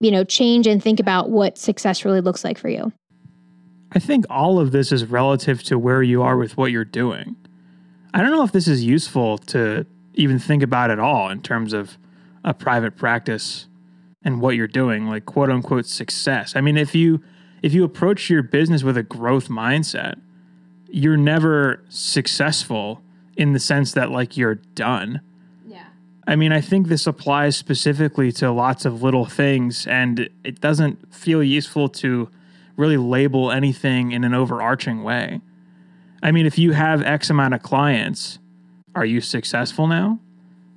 you 0.00 0.10
know, 0.10 0.24
change 0.24 0.66
and 0.66 0.82
think 0.82 1.00
about 1.00 1.30
what 1.30 1.58
success 1.58 2.04
really 2.04 2.20
looks 2.20 2.44
like 2.44 2.58
for 2.58 2.68
you. 2.68 2.92
I 3.92 3.98
think 3.98 4.24
all 4.28 4.58
of 4.58 4.72
this 4.72 4.92
is 4.92 5.04
relative 5.04 5.62
to 5.64 5.78
where 5.78 6.02
you 6.02 6.22
are 6.22 6.36
with 6.36 6.56
what 6.56 6.72
you're 6.72 6.84
doing. 6.84 7.36
I 8.12 8.22
don't 8.22 8.30
know 8.30 8.42
if 8.42 8.52
this 8.52 8.68
is 8.68 8.82
useful 8.82 9.38
to 9.38 9.86
even 10.14 10.38
think 10.38 10.62
about 10.62 10.90
at 10.90 10.98
all 10.98 11.28
in 11.28 11.42
terms 11.42 11.72
of 11.72 11.98
a 12.44 12.54
private 12.54 12.96
practice 12.96 13.68
and 14.22 14.40
what 14.40 14.56
you're 14.56 14.66
doing, 14.66 15.06
like 15.06 15.26
quote 15.26 15.50
unquote 15.50 15.86
success. 15.86 16.56
I 16.56 16.60
mean, 16.60 16.76
if 16.76 16.94
you 16.94 17.22
if 17.62 17.74
you 17.74 17.84
approach 17.84 18.28
your 18.28 18.42
business 18.42 18.82
with 18.82 18.96
a 18.96 19.02
growth 19.02 19.48
mindset, 19.48 20.20
you're 20.96 21.18
never 21.18 21.84
successful 21.90 23.02
in 23.36 23.52
the 23.52 23.60
sense 23.60 23.92
that 23.92 24.10
like 24.10 24.34
you're 24.34 24.54
done. 24.54 25.20
Yeah. 25.66 25.84
I 26.26 26.36
mean, 26.36 26.52
I 26.52 26.62
think 26.62 26.88
this 26.88 27.06
applies 27.06 27.54
specifically 27.54 28.32
to 28.32 28.50
lots 28.50 28.86
of 28.86 29.02
little 29.02 29.26
things 29.26 29.86
and 29.86 30.30
it 30.42 30.62
doesn't 30.62 31.14
feel 31.14 31.42
useful 31.42 31.90
to 31.90 32.30
really 32.76 32.96
label 32.96 33.52
anything 33.52 34.12
in 34.12 34.24
an 34.24 34.32
overarching 34.32 35.02
way. 35.02 35.42
I 36.22 36.32
mean, 36.32 36.46
if 36.46 36.56
you 36.56 36.72
have 36.72 37.02
X 37.02 37.28
amount 37.28 37.52
of 37.52 37.62
clients, 37.62 38.38
are 38.94 39.04
you 39.04 39.20
successful 39.20 39.86
now? 39.86 40.18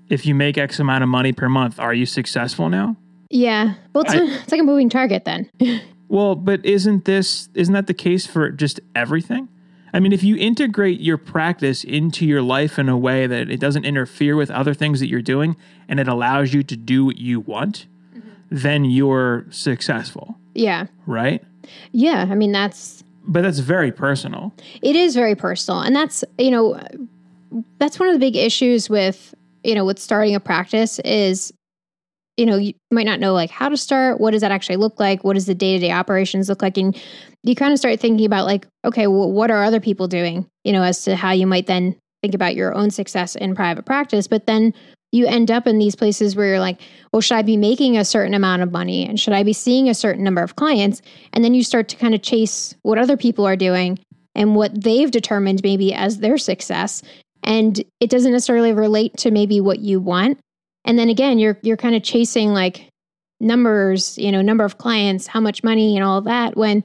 If 0.10 0.26
you 0.26 0.36
make 0.36 0.58
X 0.58 0.80
amount 0.80 1.02
of 1.02 1.10
money 1.10 1.32
per 1.32 1.48
month, 1.48 1.80
are 1.80 1.94
you 1.94 2.06
successful 2.06 2.68
now? 2.68 2.98
Yeah. 3.30 3.76
Well, 3.94 4.04
it's, 4.04 4.14
I, 4.14 4.18
a, 4.18 4.24
it's 4.26 4.52
like 4.52 4.60
a 4.60 4.66
moving 4.66 4.90
target 4.90 5.24
then. 5.24 5.50
well, 6.10 6.36
but 6.36 6.66
isn't 6.66 7.06
this 7.06 7.48
isn't 7.54 7.74
that 7.74 7.88
the 7.88 7.94
case 7.94 8.26
for 8.26 8.52
just 8.52 8.82
everything? 8.94 9.48
I 9.94 10.00
mean, 10.00 10.14
if 10.14 10.24
you 10.24 10.36
integrate 10.36 11.00
your 11.00 11.18
practice 11.18 11.84
into 11.84 12.26
your 12.26 12.42
life 12.42 12.78
in 12.78 12.90
a 12.90 12.98
way 12.98 13.28
that 13.28 13.50
it 13.50 13.60
doesn't 13.60 13.86
interfere 13.86 14.36
with 14.36 14.52
other 14.52 14.74
things 14.74 15.00
that 15.00 15.08
you're 15.08 15.22
doing 15.22 15.56
and 15.88 16.00
it 16.00 16.08
allows 16.08 16.54
you 16.54 16.64
to 16.64 16.78
do 16.78 17.06
what 17.06 17.18
you 17.18 17.40
want, 17.40 17.88
mm-hmm. 18.16 18.30
then 18.50 18.86
you're 18.86 19.46
successful. 19.50 20.38
Yeah. 20.54 20.88
Right? 21.06 21.44
Yeah. 21.92 22.28
I 22.30 22.36
mean, 22.36 22.52
that's. 22.52 23.04
But 23.28 23.44
that's 23.44 23.60
very 23.60 23.92
personal. 23.92 24.54
It 24.82 24.96
is 24.96 25.14
very 25.14 25.36
personal. 25.36 25.82
And 25.82 25.96
that's, 25.96 26.24
you 26.38 26.52
know, 26.52 26.82
that's 27.78 28.00
one 28.00 28.10
of 28.10 28.14
the 28.14 28.20
big 28.20 28.36
issues 28.36 28.90
with, 28.90 29.36
you 29.64 29.76
know, 29.76 29.86
with 29.86 30.00
starting 30.00 30.36
a 30.36 30.40
practice 30.40 31.00
is 31.00 31.54
you 32.40 32.46
know, 32.46 32.56
you 32.56 32.74
might 32.90 33.06
not 33.06 33.20
know 33.20 33.34
like 33.34 33.50
how 33.50 33.68
to 33.68 33.76
start. 33.76 34.22
What 34.22 34.32
does 34.32 34.40
that 34.40 34.52
actually 34.52 34.78
look 34.78 34.98
like? 34.98 35.26
What 35.26 35.34
does 35.34 35.46
the 35.46 35.54
day 35.54 35.74
to 35.74 35.80
day 35.80 35.92
operations 35.92 36.48
look 36.48 36.62
like? 36.62 36.78
And 36.78 36.98
you 37.44 37.56
kind 37.56 37.72
of 37.72 37.80
start 37.80 38.00
thinking 38.00 38.26
about 38.26 38.46
like, 38.46 38.68
okay, 38.86 39.08
well, 39.08 39.32
what 39.32 39.52
are 39.52 39.64
other 39.64 39.80
people 39.80 40.08
doing? 40.08 40.46
You 40.64 40.74
know, 40.74 40.84
as 40.84 41.04
to 41.06 41.16
how 41.16 41.32
you 41.32 41.48
might 41.48 41.68
then 41.68 41.96
think 42.22 42.34
about 42.34 42.56
your 42.56 42.76
own 42.76 42.92
success 42.92 43.36
in 43.36 43.56
private 43.56 43.86
practice. 43.86 44.28
But 44.28 44.46
then 44.46 44.74
you 45.12 45.26
end 45.26 45.50
up 45.50 45.66
in 45.66 45.80
these 45.80 45.96
places 45.96 46.36
where 46.36 46.48
you're 46.48 46.60
like, 46.60 46.80
well, 47.12 47.22
should 47.22 47.38
I 47.38 47.42
be 47.42 47.58
making 47.58 47.98
a 47.98 48.06
certain 48.06 48.34
amount 48.34 48.62
of 48.62 48.72
money? 48.72 49.08
And 49.08 49.20
should 49.20 49.34
I 49.34 49.44
be 49.44 49.54
seeing 49.54 49.90
a 49.90 49.96
certain 49.96 50.24
number 50.24 50.42
of 50.42 50.56
clients? 50.56 51.02
And 51.34 51.44
then 51.44 51.54
you 51.54 51.64
start 51.64 51.90
to 51.90 51.96
kind 51.96 52.14
of 52.14 52.22
chase 52.22 52.76
what 52.84 52.98
other 52.98 53.18
people 53.18 53.48
are 53.48 53.56
doing 53.56 54.00
and 54.36 54.56
what 54.56 54.84
they've 54.84 55.10
determined 55.10 55.62
maybe 55.64 55.94
as 55.94 56.20
their 56.20 56.38
success. 56.38 57.02
And 57.44 57.84
it 58.00 58.10
doesn't 58.10 58.32
necessarily 58.32 58.74
relate 58.74 59.18
to 59.18 59.32
maybe 59.32 59.62
what 59.62 59.80
you 59.80 60.00
want. 60.00 60.40
And 60.86 61.00
then 61.00 61.10
again, 61.10 61.40
you're 61.40 61.58
you're 61.62 61.78
kind 61.78 61.96
of 61.96 62.04
chasing 62.04 62.54
like 62.54 62.88
numbers, 63.40 64.18
you 64.18 64.32
know, 64.32 64.42
number 64.42 64.64
of 64.64 64.78
clients, 64.78 65.28
how 65.28 65.40
much 65.40 65.64
money 65.64 65.96
and 65.96 66.06
all 66.06 66.22
that 66.22 66.56
when 66.56 66.84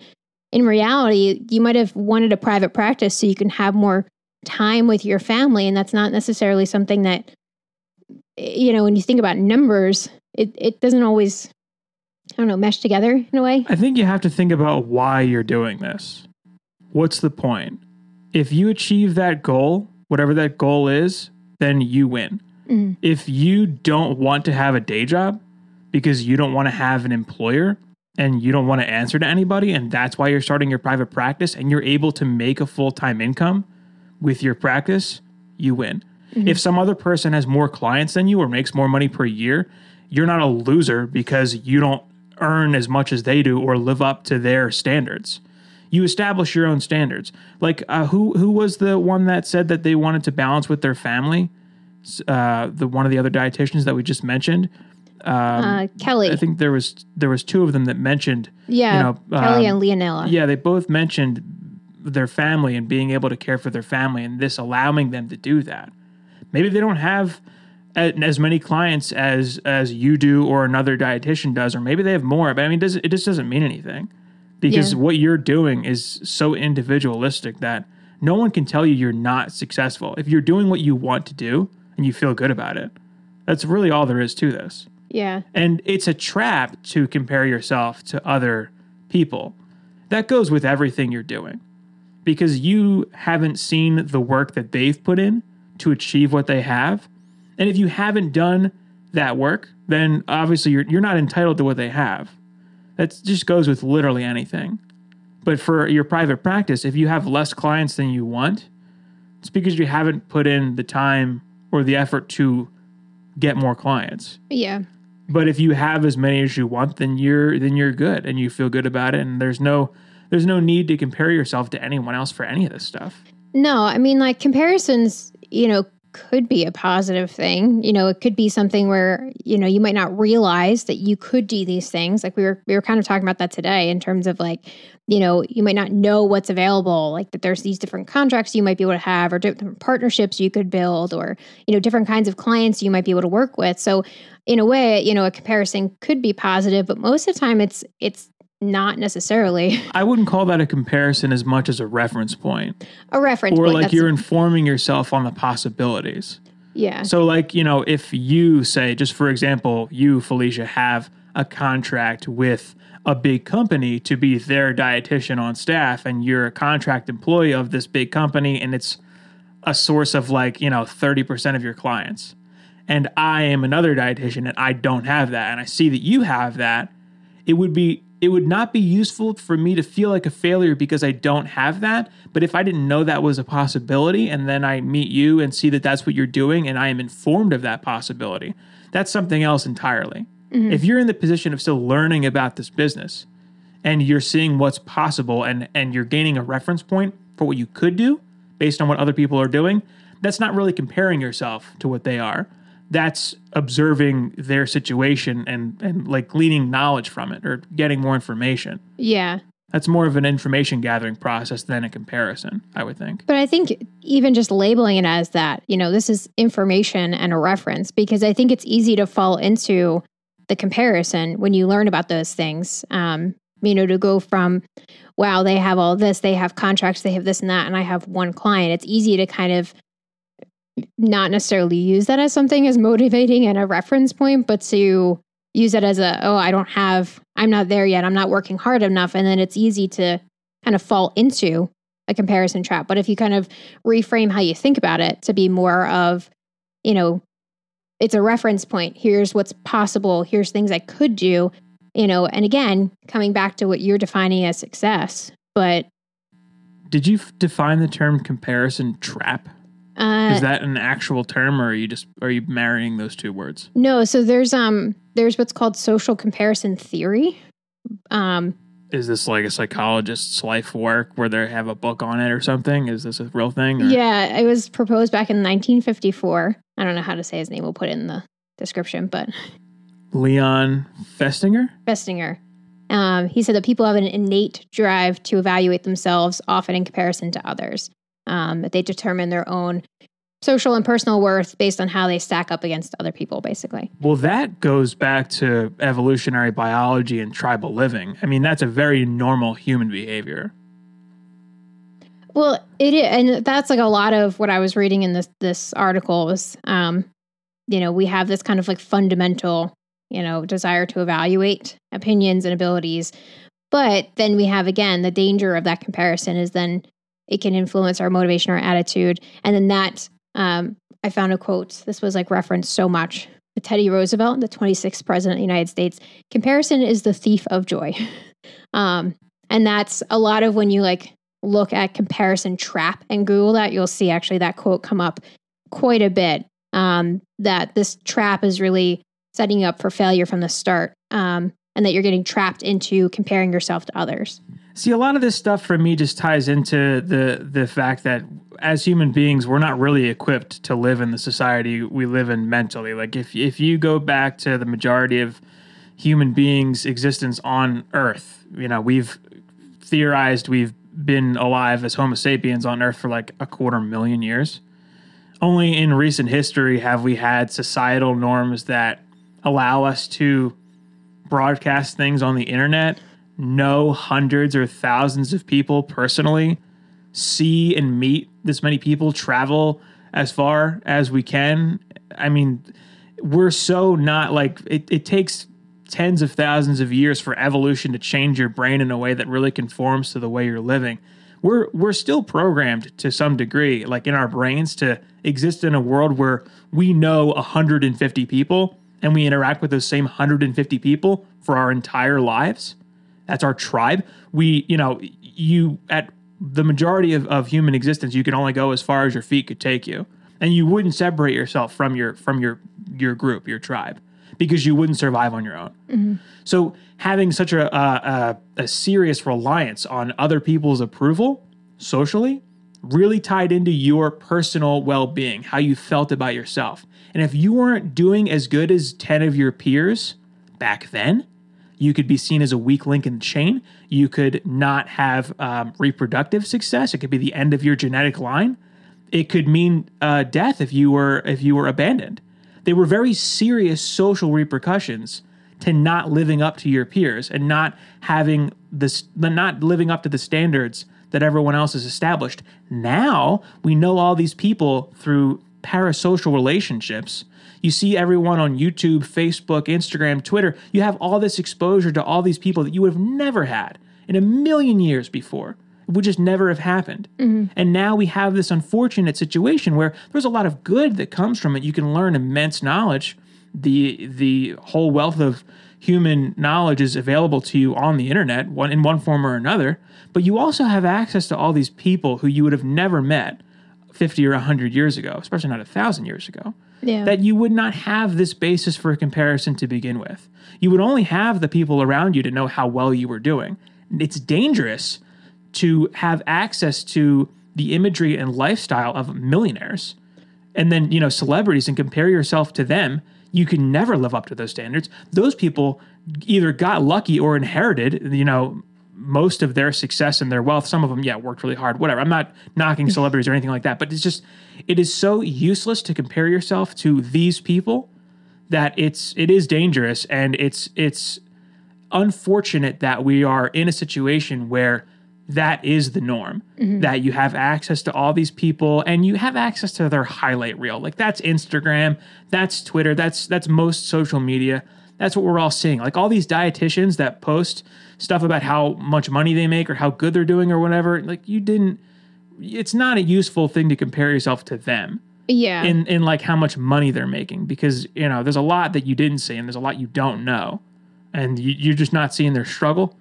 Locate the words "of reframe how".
243.35-244.41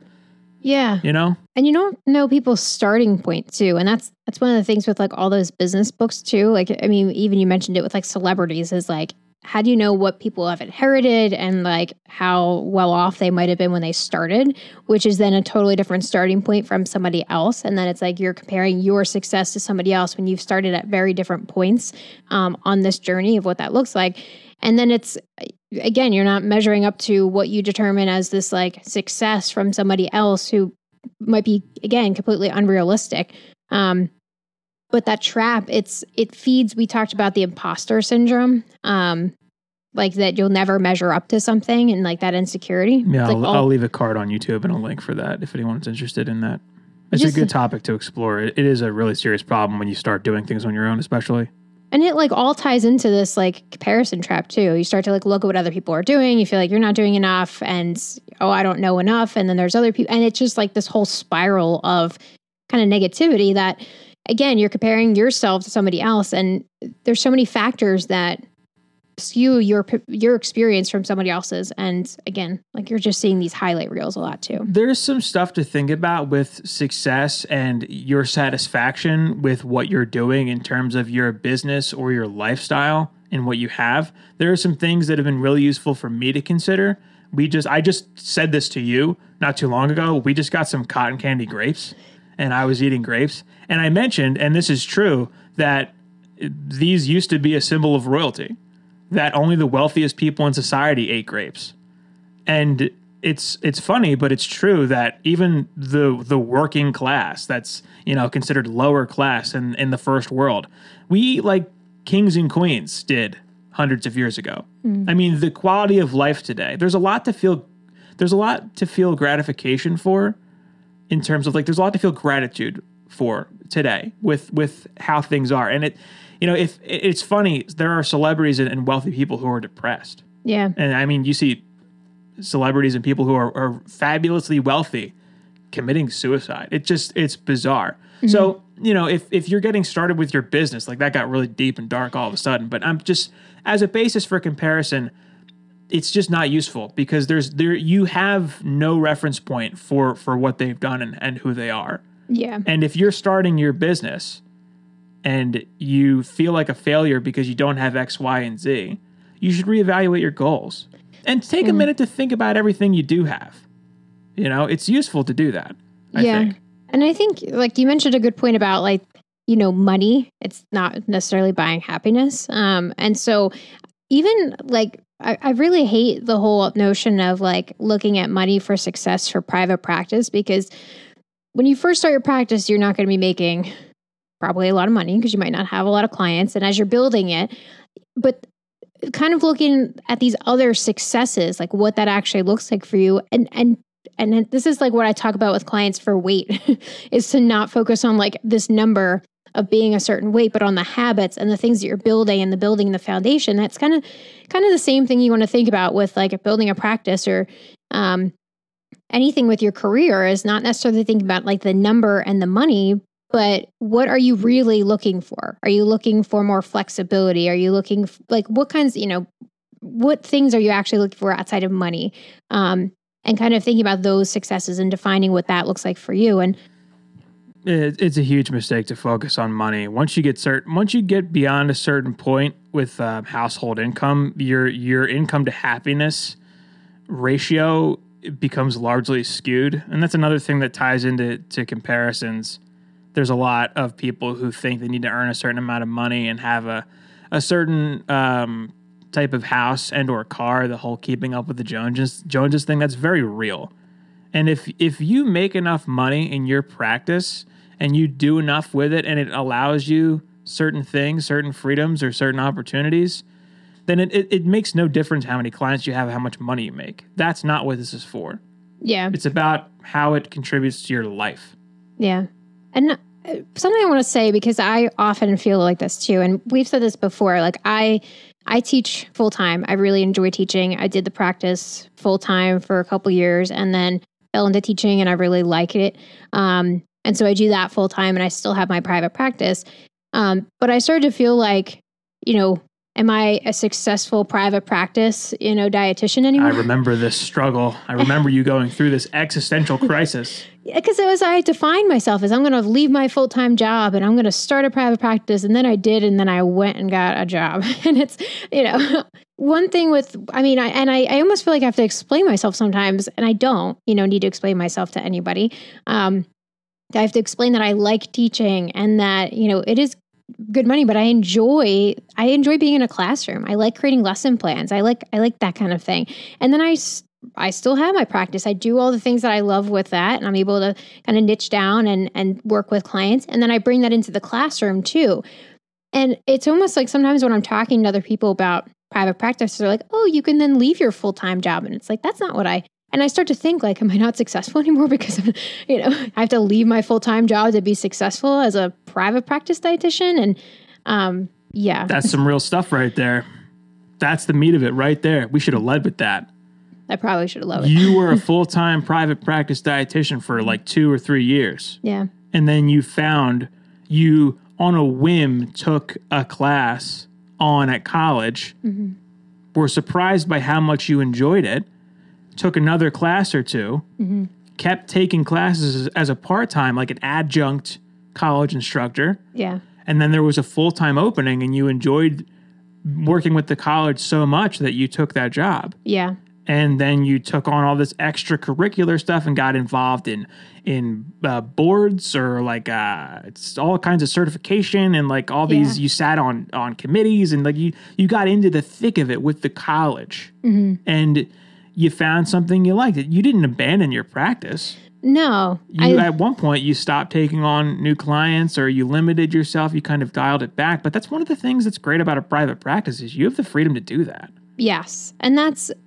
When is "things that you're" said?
201.58-201.98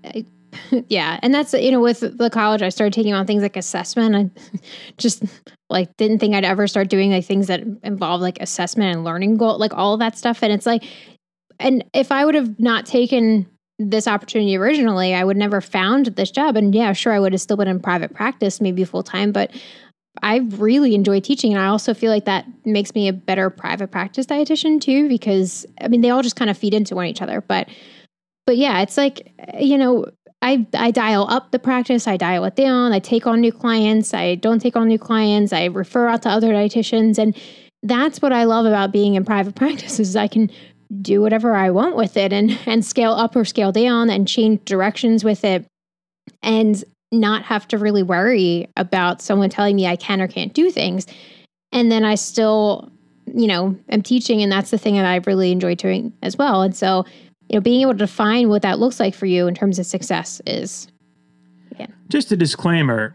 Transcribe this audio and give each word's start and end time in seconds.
Yeah, 0.89 1.21
and 1.23 1.35
that's 1.35 1.53
you 1.53 1.71
know 1.71 1.81
with 1.81 2.01
the 2.01 2.31
college 2.31 2.63
I 2.63 2.71
started 2.71 2.95
taking 2.95 3.13
on 3.13 3.27
things 3.27 3.43
like 3.43 3.59
assessment. 3.59 4.17
I 4.17 4.59
just 4.97 5.23
like 5.69 5.95
didn't 5.99 6.19
think 6.19 6.35
I'd 6.35 6.47
ever 6.47 6.67
start 6.67 6.89
doing 6.89 7.11
like 7.11 7.27
things 7.27 7.49
that 7.49 7.63
involve 7.83 8.23
like 8.23 8.41
assessment 8.41 8.95
and 8.95 9.05
learning 9.05 9.37
goal, 9.37 9.59
like 9.59 9.75
all 9.75 9.93
of 9.93 10.01
that 10.01 10.17
stuff. 10.17 10.43
And 10.43 10.51
it's 10.51 10.65
like, 10.65 10.83
and 11.61 11.85
if 11.93 12.11
I 12.11 12.25
would 12.25 12.35
have 12.35 12.59
not 12.59 12.87
taken 12.87 13.47
this 13.79 14.09
opportunity 14.09 14.57
originally, 14.57 15.15
I 15.15 15.25
would 15.25 15.37
never 15.37 15.61
found 15.61 16.07
this 16.07 16.31
job. 16.31 16.57
And 16.57 16.75
yeah, 16.75 16.93
sure, 16.93 17.13
I 17.13 17.21
would 17.21 17.33
have 17.33 17.41
still 17.41 17.57
been 17.57 17.69
in 17.69 17.81
private 17.81 18.15
practice, 18.15 18.61
maybe 18.61 18.85
full 18.85 19.03
time, 19.03 19.33
but 19.33 19.51
I 20.23 20.39
really 20.57 20.95
enjoy 20.95 21.21
teaching. 21.21 21.53
And 21.53 21.61
I 21.61 21.67
also 21.67 21.93
feel 21.93 22.11
like 22.11 22.25
that 22.25 22.47
makes 22.65 22.95
me 22.95 23.09
a 23.09 23.13
better 23.13 23.51
private 23.51 23.91
practice 23.91 24.27
dietitian 24.27 24.81
too, 24.81 25.09
because 25.09 25.67
I 25.81 25.89
mean, 25.89 26.01
they 26.01 26.11
all 26.11 26.23
just 26.23 26.37
kind 26.37 26.51
of 26.51 26.57
feed 26.57 26.73
into 26.73 26.95
one 26.95 27.07
each 27.07 27.21
other. 27.21 27.43
But, 27.43 27.69
but 28.47 28.57
yeah, 28.57 28.81
it's 28.81 28.97
like, 28.97 29.31
you 29.59 29.77
know, 29.77 30.07
I, 30.41 30.67
I 30.75 30.91
dial 30.91 31.27
up 31.29 31.51
the 31.51 31.59
practice, 31.59 32.07
I 32.07 32.17
dial 32.17 32.45
it 32.45 32.57
down, 32.57 32.93
I 32.93 32.99
take 32.99 33.27
on 33.27 33.41
new 33.41 33.53
clients, 33.53 34.15
I 34.15 34.37
don't 34.37 34.61
take 34.61 34.77
on 34.77 34.89
new 34.89 34.99
clients, 34.99 35.53
I 35.53 35.67
refer 35.67 36.09
out 36.09 36.23
to 36.23 36.29
other 36.31 36.53
dietitians. 36.53 37.19
And 37.19 37.37
that's 37.83 38.23
what 38.23 38.33
I 38.33 38.45
love 38.45 38.65
about 38.65 38.93
being 38.93 39.15
in 39.15 39.25
private 39.25 39.55
practice 39.57 40.01
is 40.01 40.17
I 40.17 40.29
can 40.29 40.51
do 41.01 41.21
whatever 41.21 41.55
I 41.55 41.71
want 41.71 41.97
with 41.97 42.17
it 42.17 42.33
and 42.33 42.59
and 42.67 42.85
scale 42.85 43.13
up 43.13 43.37
or 43.37 43.45
scale 43.45 43.73
down 43.73 44.11
and 44.11 44.27
change 44.27 44.65
directions 44.65 45.25
with 45.25 45.45
it 45.45 45.67
and 46.43 46.83
not 47.13 47.45
have 47.45 47.69
to 47.69 47.79
really 47.79 48.03
worry 48.03 48.69
about 48.77 49.23
someone 49.23 49.51
telling 49.51 49.77
me 49.77 49.87
I 49.87 49.97
can 49.97 50.21
or 50.21 50.29
can't 50.29 50.53
do 50.53 50.71
things. 50.71 51.07
And 51.73 51.91
then 51.91 52.05
I 52.05 52.15
still, 52.17 52.91
you 53.27 53.47
know, 53.47 53.77
am 53.89 54.03
teaching 54.03 54.43
and 54.43 54.51
that's 54.51 54.71
the 54.71 54.79
thing 54.79 54.97
that 54.97 55.05
I 55.05 55.17
really 55.27 55.53
enjoy 55.53 55.75
doing 55.75 56.13
as 56.23 56.37
well. 56.37 56.63
And 56.63 56.75
so, 56.75 57.05
you 57.49 57.57
know, 57.57 57.61
being 57.61 57.83
able 57.83 57.93
to 57.93 57.99
define 57.99 58.49
what 58.49 58.63
that 58.63 58.79
looks 58.79 58.99
like 58.99 59.15
for 59.15 59.27
you 59.27 59.47
in 59.47 59.55
terms 59.55 59.79
of 59.79 59.87
success 59.87 60.41
is 60.47 60.89
yeah. 61.79 61.87
Just 62.09 62.33
a 62.33 62.37
disclaimer, 62.37 63.15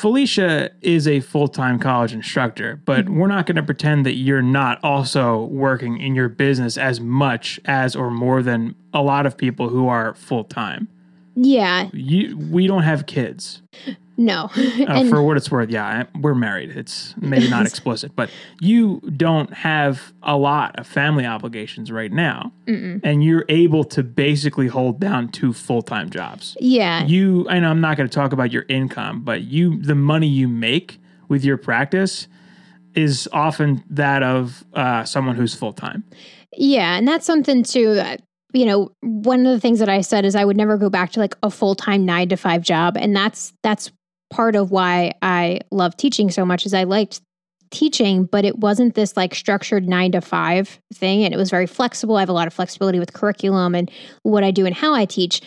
Felicia 0.00 0.70
is 0.80 1.06
a 1.06 1.20
full 1.20 1.46
time 1.46 1.78
college 1.78 2.14
instructor, 2.14 2.80
but 2.86 3.10
we're 3.10 3.26
not 3.26 3.44
going 3.44 3.56
to 3.56 3.62
pretend 3.62 4.06
that 4.06 4.14
you're 4.14 4.40
not 4.40 4.82
also 4.82 5.44
working 5.44 6.00
in 6.00 6.14
your 6.14 6.30
business 6.30 6.78
as 6.78 7.02
much 7.02 7.60
as 7.66 7.94
or 7.94 8.10
more 8.10 8.42
than 8.42 8.74
a 8.94 9.02
lot 9.02 9.26
of 9.26 9.36
people 9.36 9.68
who 9.68 9.88
are 9.88 10.14
full 10.14 10.44
time. 10.44 10.88
Yeah. 11.36 11.90
You, 11.92 12.34
we 12.38 12.66
don't 12.66 12.82
have 12.82 13.04
kids. 13.04 13.60
No. 14.20 14.50
uh, 14.86 15.08
for 15.08 15.22
what 15.22 15.38
it's 15.38 15.50
worth, 15.50 15.70
yeah, 15.70 16.04
we're 16.20 16.34
married. 16.34 16.76
It's 16.76 17.14
maybe 17.18 17.48
not 17.48 17.64
explicit, 17.66 18.14
but 18.14 18.30
you 18.60 19.00
don't 19.16 19.50
have 19.54 20.12
a 20.22 20.36
lot 20.36 20.78
of 20.78 20.86
family 20.86 21.24
obligations 21.24 21.90
right 21.90 22.12
now. 22.12 22.52
Mm-mm. 22.66 23.00
And 23.02 23.24
you're 23.24 23.46
able 23.48 23.82
to 23.84 24.02
basically 24.02 24.68
hold 24.68 25.00
down 25.00 25.30
two 25.30 25.54
full 25.54 25.80
time 25.80 26.10
jobs. 26.10 26.54
Yeah. 26.60 27.02
You, 27.06 27.48
and 27.48 27.64
I'm 27.64 27.80
not 27.80 27.96
going 27.96 28.10
to 28.10 28.14
talk 28.14 28.34
about 28.34 28.52
your 28.52 28.66
income, 28.68 29.22
but 29.22 29.40
you, 29.44 29.80
the 29.80 29.94
money 29.94 30.28
you 30.28 30.48
make 30.48 31.00
with 31.28 31.42
your 31.42 31.56
practice 31.56 32.28
is 32.94 33.26
often 33.32 33.82
that 33.88 34.22
of 34.22 34.64
uh, 34.74 35.04
someone 35.04 35.34
who's 35.34 35.54
full 35.54 35.72
time. 35.72 36.04
Yeah. 36.52 36.98
And 36.98 37.08
that's 37.08 37.24
something 37.24 37.62
too 37.62 37.94
that 37.94 38.20
you 38.52 38.66
know, 38.66 38.90
one 39.00 39.46
of 39.46 39.52
the 39.52 39.60
things 39.60 39.78
that 39.78 39.88
I 39.88 40.00
said 40.00 40.24
is 40.24 40.34
I 40.34 40.44
would 40.44 40.56
never 40.56 40.76
go 40.76 40.90
back 40.90 41.12
to 41.12 41.20
like 41.20 41.36
a 41.44 41.50
full 41.52 41.76
time 41.76 42.04
nine 42.04 42.28
to 42.30 42.36
five 42.36 42.62
job. 42.62 42.96
And 42.96 43.14
that's 43.14 43.52
that's 43.62 43.92
part 44.30 44.56
of 44.56 44.70
why 44.70 45.12
I 45.22 45.60
love 45.70 45.96
teaching 45.96 46.30
so 46.30 46.44
much 46.44 46.64
is 46.64 46.72
I 46.72 46.84
liked 46.84 47.20
teaching, 47.70 48.24
but 48.24 48.44
it 48.44 48.58
wasn't 48.58 48.94
this 48.94 49.16
like 49.16 49.34
structured 49.34 49.88
nine 49.88 50.12
to 50.12 50.20
five 50.20 50.80
thing. 50.94 51.24
And 51.24 51.32
it 51.32 51.36
was 51.36 51.50
very 51.50 51.66
flexible. 51.66 52.16
I 52.16 52.20
have 52.20 52.28
a 52.28 52.32
lot 52.34 52.46
of 52.46 52.54
flexibility 52.54 52.98
with 52.98 53.12
curriculum 53.12 53.74
and 53.74 53.90
what 54.22 54.44
I 54.44 54.50
do 54.50 54.66
and 54.66 54.74
how 54.74 54.94
I 54.94 55.04
teach. 55.04 55.40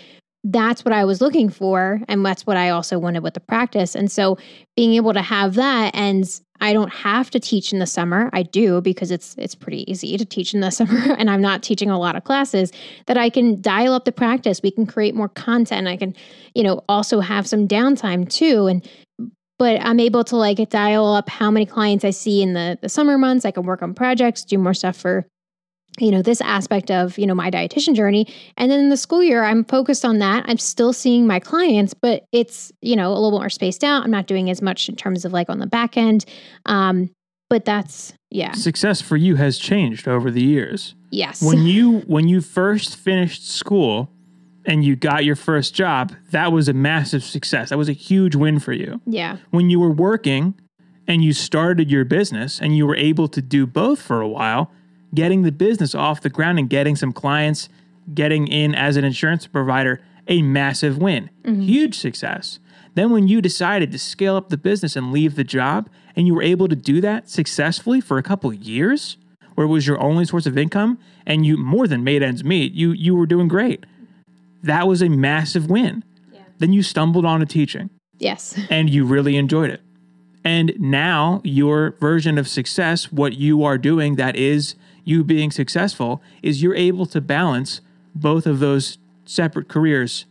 That's 0.43 0.84
what 0.84 0.93
I 0.93 1.06
was 1.06 1.21
looking 1.21 1.49
for. 1.49 2.01
And 2.08 2.25
that's 2.25 2.45
what 2.45 2.58
I 2.58 2.69
also 2.69 2.99
wanted 2.99 3.23
with 3.23 3.34
the 3.34 3.39
practice. 3.39 3.95
And 3.95 4.12
so 4.12 4.38
being 4.75 4.93
able 4.95 5.13
to 5.13 5.21
have 5.21 5.56
that 5.56 5.95
and 5.95 6.25
I 6.60 6.73
don't 6.73 6.93
have 6.93 7.29
to 7.32 7.39
teach 7.39 7.73
in 7.73 7.79
the 7.79 7.86
summer. 7.86 8.29
I 8.34 8.43
do 8.43 8.82
because 8.82 9.12
it's 9.12 9.36
it's 9.38 9.56
pretty 9.56 9.89
easy 9.89 10.17
to 10.17 10.25
teach 10.25 10.53
in 10.53 10.60
the 10.60 10.71
summer 10.79 11.13
and 11.17 11.29
I'm 11.29 11.41
not 11.41 11.63
teaching 11.63 11.89
a 11.89 11.99
lot 11.99 12.15
of 12.15 12.23
classes 12.23 12.71
that 13.06 13.17
I 13.17 13.29
can 13.29 13.62
dial 13.62 13.93
up 13.93 14.06
the 14.06 14.12
practice. 14.12 14.62
We 14.62 14.71
can 14.71 14.86
create 14.86 15.15
more 15.15 15.29
content. 15.29 15.88
I 15.88 15.97
can, 15.97 16.13
you 16.53 16.63
know, 16.63 16.84
also 16.89 17.21
have 17.21 17.47
some 17.47 17.67
downtime 17.67 18.29
too 18.29 18.67
and 18.67 18.88
but 19.60 19.79
I'm 19.82 19.99
able 19.99 20.23
to 20.25 20.36
like 20.36 20.58
dial 20.69 21.13
up 21.13 21.29
how 21.29 21.49
many 21.51 21.65
clients 21.65 22.03
I 22.03 22.10
see 22.10 22.41
in 22.41 22.53
the, 22.53 22.77
the 22.82 22.89
summer 22.89 23.17
months. 23.17 23.45
I 23.45 23.51
can 23.51 23.63
work 23.63 23.82
on 23.82 23.93
projects, 23.93 24.43
do 24.43 24.58
more 24.58 24.73
stuff 24.73 24.97
for 24.97 25.25
you 25.99 26.12
know 26.12 26.21
this 26.21 26.41
aspect 26.41 26.89
of 26.89 27.17
you 27.17 27.25
know 27.25 27.36
my 27.36 27.51
dietitian 27.51 27.95
journey. 27.95 28.27
And 28.58 28.71
then 28.71 28.79
in 28.79 28.89
the 28.89 28.97
school 28.97 29.23
year 29.23 29.43
i'm 29.43 29.63
focused 29.65 30.06
on 30.06 30.19
that. 30.19 30.45
I'm 30.47 30.58
still 30.58 30.93
seeing 30.93 31.27
my 31.27 31.39
clients 31.39 31.93
but 31.93 32.25
it's 32.32 32.71
you 32.82 32.95
know 32.95 33.12
a 33.12 33.19
little 33.19 33.39
more 33.39 33.49
spaced 33.49 33.84
out. 33.84 34.03
I'm 34.03 34.12
not 34.12 34.27
doing 34.27 34.49
as 34.49 34.62
much 34.62 34.89
in 34.89 34.95
terms 34.95 35.25
of 35.25 35.34
like 35.34 35.49
on 35.49 35.60
the 35.60 35.67
back 35.67 35.97
end. 35.97 36.25
Um 36.65 37.10
but 37.49 37.65
that's 37.65 38.13
yeah. 38.32 38.53
Success 38.53 39.01
for 39.01 39.15
you 39.15 39.36
has 39.36 39.60
changed 39.60 40.08
over 40.08 40.32
the 40.32 40.41
years. 40.41 40.95
Yes. 41.12 41.41
When 41.41 41.60
you 41.65 41.99
when 42.01 42.27
you 42.27 42.41
first 42.41 42.95
finished 42.95 43.47
school 43.47 44.10
and 44.65 44.84
you 44.84 44.95
got 44.95 45.25
your 45.25 45.36
first 45.36 45.75
job 45.75 46.13
that 46.32 46.51
was 46.51 46.67
a 46.67 46.73
massive 46.73 47.23
success. 47.23 47.69
That 47.69 47.77
was 47.77 47.89
a 47.89 47.93
huge 47.93 48.36
win 48.36 48.60
for 48.60 48.73
you. 48.73 49.01
Yeah. 49.06 49.38
When 49.51 49.69
you 49.69 49.79
were 49.79 49.91
working 49.91 50.56
and 51.08 51.23
you 51.23 51.34
started 51.34 51.91
your 51.91 52.06
business 52.06 52.60
and 52.60 52.75
you 52.75 52.88
were 52.88 52.95
able 52.95 53.27
to 53.27 53.41
do 53.41 53.67
both 53.67 54.01
for 54.01 54.21
a 54.21 54.27
while 54.27 54.71
getting 55.13 55.43
the 55.43 55.52
business 55.52 55.93
off 55.93 56.21
the 56.21 56.30
ground 56.30 56.60
and 56.60 56.69
getting 56.69 56.95
some 56.95 57.12
clients, 57.12 57.69
getting 58.13 58.47
in 58.47 58.76
as 58.76 58.97
an 58.97 59.04
insurance 59.04 59.47
provider, 59.47 60.02
a 60.28 60.41
massive 60.41 60.97
win, 60.97 61.30
mm-hmm. 61.43 61.62
huge 61.62 61.97
success. 61.97 62.60
Then, 62.95 63.12
when 63.12 63.28
you 63.28 63.41
decided 63.41 63.91
to 63.91 63.99
scale 63.99 64.36
up 64.36 64.49
the 64.49 64.58
business 64.58 64.95
and 64.95 65.12
leave 65.12 65.36
the 65.36 65.43
job, 65.43 65.89
and 66.15 66.28
you 66.28 66.36
were 66.36 66.43
able 66.43 66.67
to 66.67 66.76
do 66.76 67.02
that 67.02 67.30
successfully 67.30 67.99
for 67.99 68.17
a 68.17 68.23
couple 68.23 68.54
years, 68.54 69.17
where 69.56 69.65
it 69.65 69.69
was 69.69 69.88
your 69.88 69.99
only 69.99 70.26
source 70.26 70.45
of 70.45 70.58
income, 70.58 70.99
and 71.26 71.45
you 71.45 71.58
more 71.58 71.88
than 71.88 72.04
made 72.04 72.21
ends 72.21 72.43
meet, 72.43 72.73
you 72.73 72.91
you 72.91 73.15
were 73.15 73.26
doing 73.26 73.47
great. 73.47 73.86
That 74.62 74.88
was 74.88 75.02
a 75.02 75.10
massive 75.10 75.69
win. 75.69 76.04
Yeah. 76.32 76.41
Then 76.60 76.71
you 76.71 76.84
stumbled 76.84 77.26
on 77.26 77.41
onto 77.41 77.45
teaching. 77.45 77.89
Yes. 78.19 78.58
And 78.69 78.89
you 78.89 79.06
really 79.06 79.36
enjoyed 79.36 79.69
it. 79.69 79.82
And 80.45 80.73
now 80.78 81.41
your 81.43 81.91
version 81.99 82.38
of 82.38 82.47
success, 82.47 83.12
what 83.12 83.34
you 83.34 83.63
are 83.63 83.78
doing 83.78 84.15
that 84.15 84.36
is 84.36 84.76
you 85.04 85.24
being 85.24 85.52
successful 85.52 86.22
is 86.42 86.62
you're 86.62 86.76
able 86.76 87.06
to 87.08 87.22
balance 87.22 87.82
both 88.16 88.46
of 88.46 88.60
those 88.60 88.98
separate 89.26 89.68
careers 89.68 90.26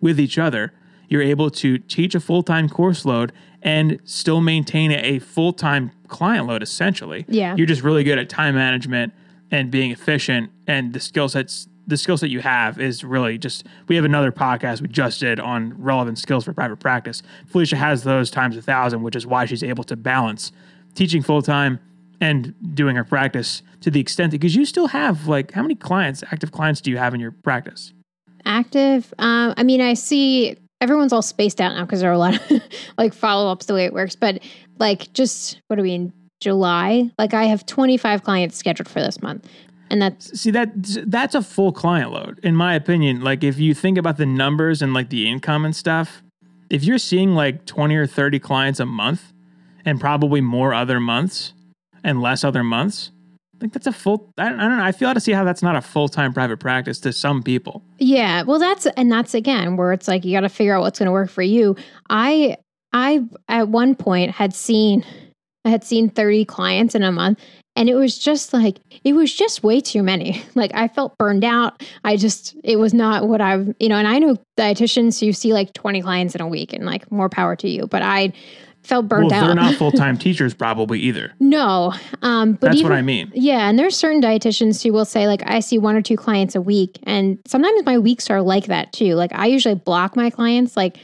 with 0.00 0.18
each 0.18 0.38
other. 0.38 0.72
You're 1.08 1.22
able 1.22 1.50
to 1.50 1.78
teach 1.78 2.14
a 2.14 2.20
full 2.20 2.42
time 2.42 2.68
course 2.68 3.04
load 3.04 3.32
and 3.62 3.98
still 4.04 4.40
maintain 4.40 4.92
a 4.92 5.18
full 5.18 5.52
time 5.52 5.90
client 6.08 6.46
load, 6.46 6.62
essentially. 6.62 7.24
Yeah. 7.28 7.54
You're 7.56 7.66
just 7.66 7.82
really 7.82 8.04
good 8.04 8.18
at 8.18 8.28
time 8.28 8.54
management 8.54 9.12
and 9.50 9.70
being 9.70 9.90
efficient, 9.90 10.50
and 10.66 10.92
the 10.92 11.00
skill 11.00 11.28
sets. 11.28 11.68
The 11.86 11.96
skill 11.96 12.18
set 12.18 12.28
you 12.28 12.40
have 12.40 12.78
is 12.78 13.02
really 13.02 13.38
just. 13.38 13.64
We 13.88 13.96
have 13.96 14.04
another 14.04 14.30
podcast 14.30 14.82
we 14.82 14.88
just 14.88 15.20
did 15.20 15.40
on 15.40 15.72
relevant 15.82 16.18
skills 16.18 16.44
for 16.44 16.52
private 16.52 16.80
practice. 16.80 17.22
Felicia 17.46 17.76
has 17.76 18.04
those 18.04 18.30
times 18.30 18.58
a 18.58 18.62
thousand, 18.62 19.02
which 19.02 19.16
is 19.16 19.26
why 19.26 19.46
she's 19.46 19.62
able 19.62 19.84
to 19.84 19.96
balance 19.96 20.52
teaching 20.94 21.22
full 21.22 21.40
time 21.40 21.80
and 22.20 22.54
doing 22.74 22.96
her 22.96 23.04
practice 23.04 23.62
to 23.80 23.90
the 23.90 24.00
extent 24.00 24.32
that 24.32 24.38
because 24.38 24.56
you 24.56 24.64
still 24.64 24.88
have 24.88 25.26
like 25.26 25.52
how 25.52 25.62
many 25.62 25.74
clients, 25.74 26.22
active 26.32 26.52
clients, 26.52 26.80
do 26.80 26.90
you 26.90 26.96
have 26.96 27.14
in 27.14 27.20
your 27.20 27.30
practice? 27.30 27.92
Active. 28.44 29.12
Um, 29.18 29.54
I 29.56 29.62
mean, 29.62 29.80
I 29.80 29.94
see 29.94 30.56
everyone's 30.80 31.12
all 31.12 31.22
spaced 31.22 31.60
out 31.60 31.74
now 31.74 31.84
because 31.84 32.00
there 32.00 32.10
are 32.10 32.14
a 32.14 32.18
lot 32.18 32.34
of 32.34 32.62
like 32.98 33.14
follow 33.14 33.50
ups 33.50 33.66
the 33.66 33.74
way 33.74 33.84
it 33.84 33.92
works. 33.92 34.16
But 34.16 34.42
like, 34.78 35.12
just 35.12 35.60
what 35.68 35.76
do 35.76 35.82
we 35.82 35.92
in 35.92 36.12
July? 36.40 37.10
Like, 37.18 37.34
I 37.34 37.44
have 37.44 37.66
25 37.66 38.22
clients 38.22 38.56
scheduled 38.56 38.88
for 38.88 39.00
this 39.00 39.20
month. 39.22 39.48
And 39.90 40.02
that's 40.02 40.38
see 40.38 40.50
that 40.50 40.70
that's 41.06 41.34
a 41.34 41.40
full 41.40 41.72
client 41.72 42.12
load, 42.12 42.40
in 42.42 42.54
my 42.54 42.74
opinion. 42.74 43.22
Like, 43.22 43.42
if 43.42 43.58
you 43.58 43.72
think 43.72 43.96
about 43.96 44.18
the 44.18 44.26
numbers 44.26 44.82
and 44.82 44.92
like 44.92 45.08
the 45.08 45.26
income 45.26 45.64
and 45.64 45.74
stuff, 45.74 46.22
if 46.68 46.84
you're 46.84 46.98
seeing 46.98 47.34
like 47.34 47.64
20 47.64 47.96
or 47.96 48.06
30 48.06 48.38
clients 48.38 48.80
a 48.80 48.86
month 48.86 49.32
and 49.86 49.98
probably 49.98 50.42
more 50.42 50.74
other 50.74 51.00
months, 51.00 51.54
and 52.08 52.22
less 52.22 52.44
other 52.44 52.64
months. 52.64 53.12
I 53.58 53.60
think 53.60 53.72
that's 53.72 53.88
a 53.88 53.92
full. 53.92 54.32
I 54.38 54.48
don't, 54.48 54.60
I 54.60 54.68
don't 54.68 54.78
know. 54.78 54.84
I 54.84 54.92
feel 54.92 55.12
to 55.12 55.20
see 55.20 55.32
how 55.32 55.42
that's 55.42 55.62
not 55.62 55.74
a 55.74 55.80
full 55.80 56.08
time 56.08 56.32
private 56.32 56.60
practice 56.60 57.00
to 57.00 57.12
some 57.12 57.42
people. 57.42 57.82
Yeah, 57.98 58.42
well, 58.42 58.60
that's 58.60 58.86
and 58.96 59.10
that's 59.10 59.34
again 59.34 59.76
where 59.76 59.92
it's 59.92 60.06
like 60.06 60.24
you 60.24 60.32
got 60.32 60.40
to 60.40 60.48
figure 60.48 60.76
out 60.76 60.82
what's 60.82 60.98
going 60.98 61.06
to 61.06 61.12
work 61.12 61.28
for 61.28 61.42
you. 61.42 61.74
I 62.08 62.56
I 62.92 63.24
at 63.48 63.68
one 63.68 63.96
point 63.96 64.30
had 64.30 64.54
seen 64.54 65.04
I 65.64 65.70
had 65.70 65.82
seen 65.82 66.08
thirty 66.08 66.44
clients 66.44 66.94
in 66.94 67.02
a 67.02 67.10
month, 67.10 67.40
and 67.74 67.88
it 67.88 67.96
was 67.96 68.16
just 68.16 68.52
like 68.52 68.78
it 69.02 69.14
was 69.14 69.34
just 69.34 69.64
way 69.64 69.80
too 69.80 70.04
many. 70.04 70.44
Like 70.54 70.70
I 70.74 70.86
felt 70.86 71.18
burned 71.18 71.44
out. 71.44 71.84
I 72.04 72.16
just 72.16 72.56
it 72.62 72.76
was 72.76 72.94
not 72.94 73.28
what 73.28 73.40
I've 73.40 73.74
you 73.80 73.88
know. 73.88 73.96
And 73.96 74.06
I 74.06 74.20
know 74.20 74.36
dietitians 74.56 75.18
who 75.18 75.32
see 75.32 75.52
like 75.52 75.72
twenty 75.72 76.00
clients 76.00 76.36
in 76.36 76.40
a 76.40 76.48
week, 76.48 76.72
and 76.72 76.86
like 76.86 77.10
more 77.10 77.28
power 77.28 77.56
to 77.56 77.68
you. 77.68 77.88
But 77.88 78.02
I 78.02 78.32
felt 78.82 79.08
burned 79.08 79.30
well, 79.30 79.44
out. 79.44 79.46
They're 79.46 79.54
not 79.54 79.74
full 79.78 79.92
time 79.92 80.16
teachers, 80.16 80.54
probably 80.54 80.98
either. 81.00 81.32
No, 81.40 81.92
um, 82.22 82.52
but 82.52 82.68
that's 82.68 82.78
even, 82.78 82.90
what 82.90 82.98
I 82.98 83.02
mean. 83.02 83.30
Yeah, 83.34 83.68
and 83.68 83.78
there's 83.78 83.96
certain 83.96 84.22
dietitians 84.22 84.82
who 84.82 84.92
will 84.92 85.04
say 85.04 85.26
like 85.26 85.42
I 85.46 85.60
see 85.60 85.78
one 85.78 85.96
or 85.96 86.02
two 86.02 86.16
clients 86.16 86.54
a 86.54 86.60
week, 86.60 86.98
and 87.04 87.38
sometimes 87.46 87.84
my 87.84 87.98
weeks 87.98 88.30
are 88.30 88.42
like 88.42 88.66
that 88.66 88.92
too. 88.92 89.14
Like 89.14 89.32
I 89.34 89.46
usually 89.46 89.74
block 89.74 90.16
my 90.16 90.30
clients. 90.30 90.76
Like 90.76 90.98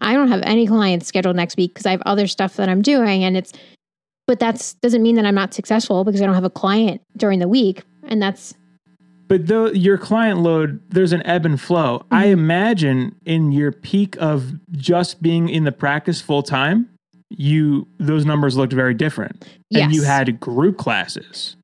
I 0.00 0.14
don't 0.14 0.28
have 0.28 0.42
any 0.42 0.66
clients 0.66 1.06
scheduled 1.06 1.36
next 1.36 1.56
week 1.56 1.74
because 1.74 1.86
I 1.86 1.92
have 1.92 2.02
other 2.06 2.26
stuff 2.26 2.56
that 2.56 2.68
I'm 2.68 2.82
doing, 2.82 3.24
and 3.24 3.36
it's. 3.36 3.52
But 4.28 4.38
that's 4.38 4.74
doesn't 4.74 5.02
mean 5.02 5.16
that 5.16 5.26
I'm 5.26 5.34
not 5.34 5.52
successful 5.52 6.04
because 6.04 6.22
I 6.22 6.26
don't 6.26 6.36
have 6.36 6.44
a 6.44 6.50
client 6.50 7.02
during 7.16 7.40
the 7.40 7.48
week, 7.48 7.82
and 8.04 8.22
that's 8.22 8.54
But 9.26 9.48
though 9.48 9.66
your 9.66 9.98
client 9.98 10.40
load, 10.40 10.80
there's 10.88 11.12
an 11.12 11.26
ebb 11.26 11.44
and 11.44 11.60
flow. 11.60 12.06
I 12.10 12.24
Mm-hmm. 12.26 12.32
imagine 12.32 13.16
in 13.26 13.50
your 13.52 13.72
peak 13.72 14.16
of 14.20 14.52
just 14.70 15.22
being 15.22 15.48
in 15.48 15.64
the 15.64 15.72
practice 15.72 16.20
full 16.20 16.44
time, 16.44 16.88
you 17.38 17.86
those 17.98 18.24
numbers 18.24 18.56
looked 18.56 18.72
very 18.72 18.94
different. 18.94 19.46
And 19.72 19.94
you 19.94 20.02
had 20.02 20.38
group 20.40 20.76
classes 20.78 21.56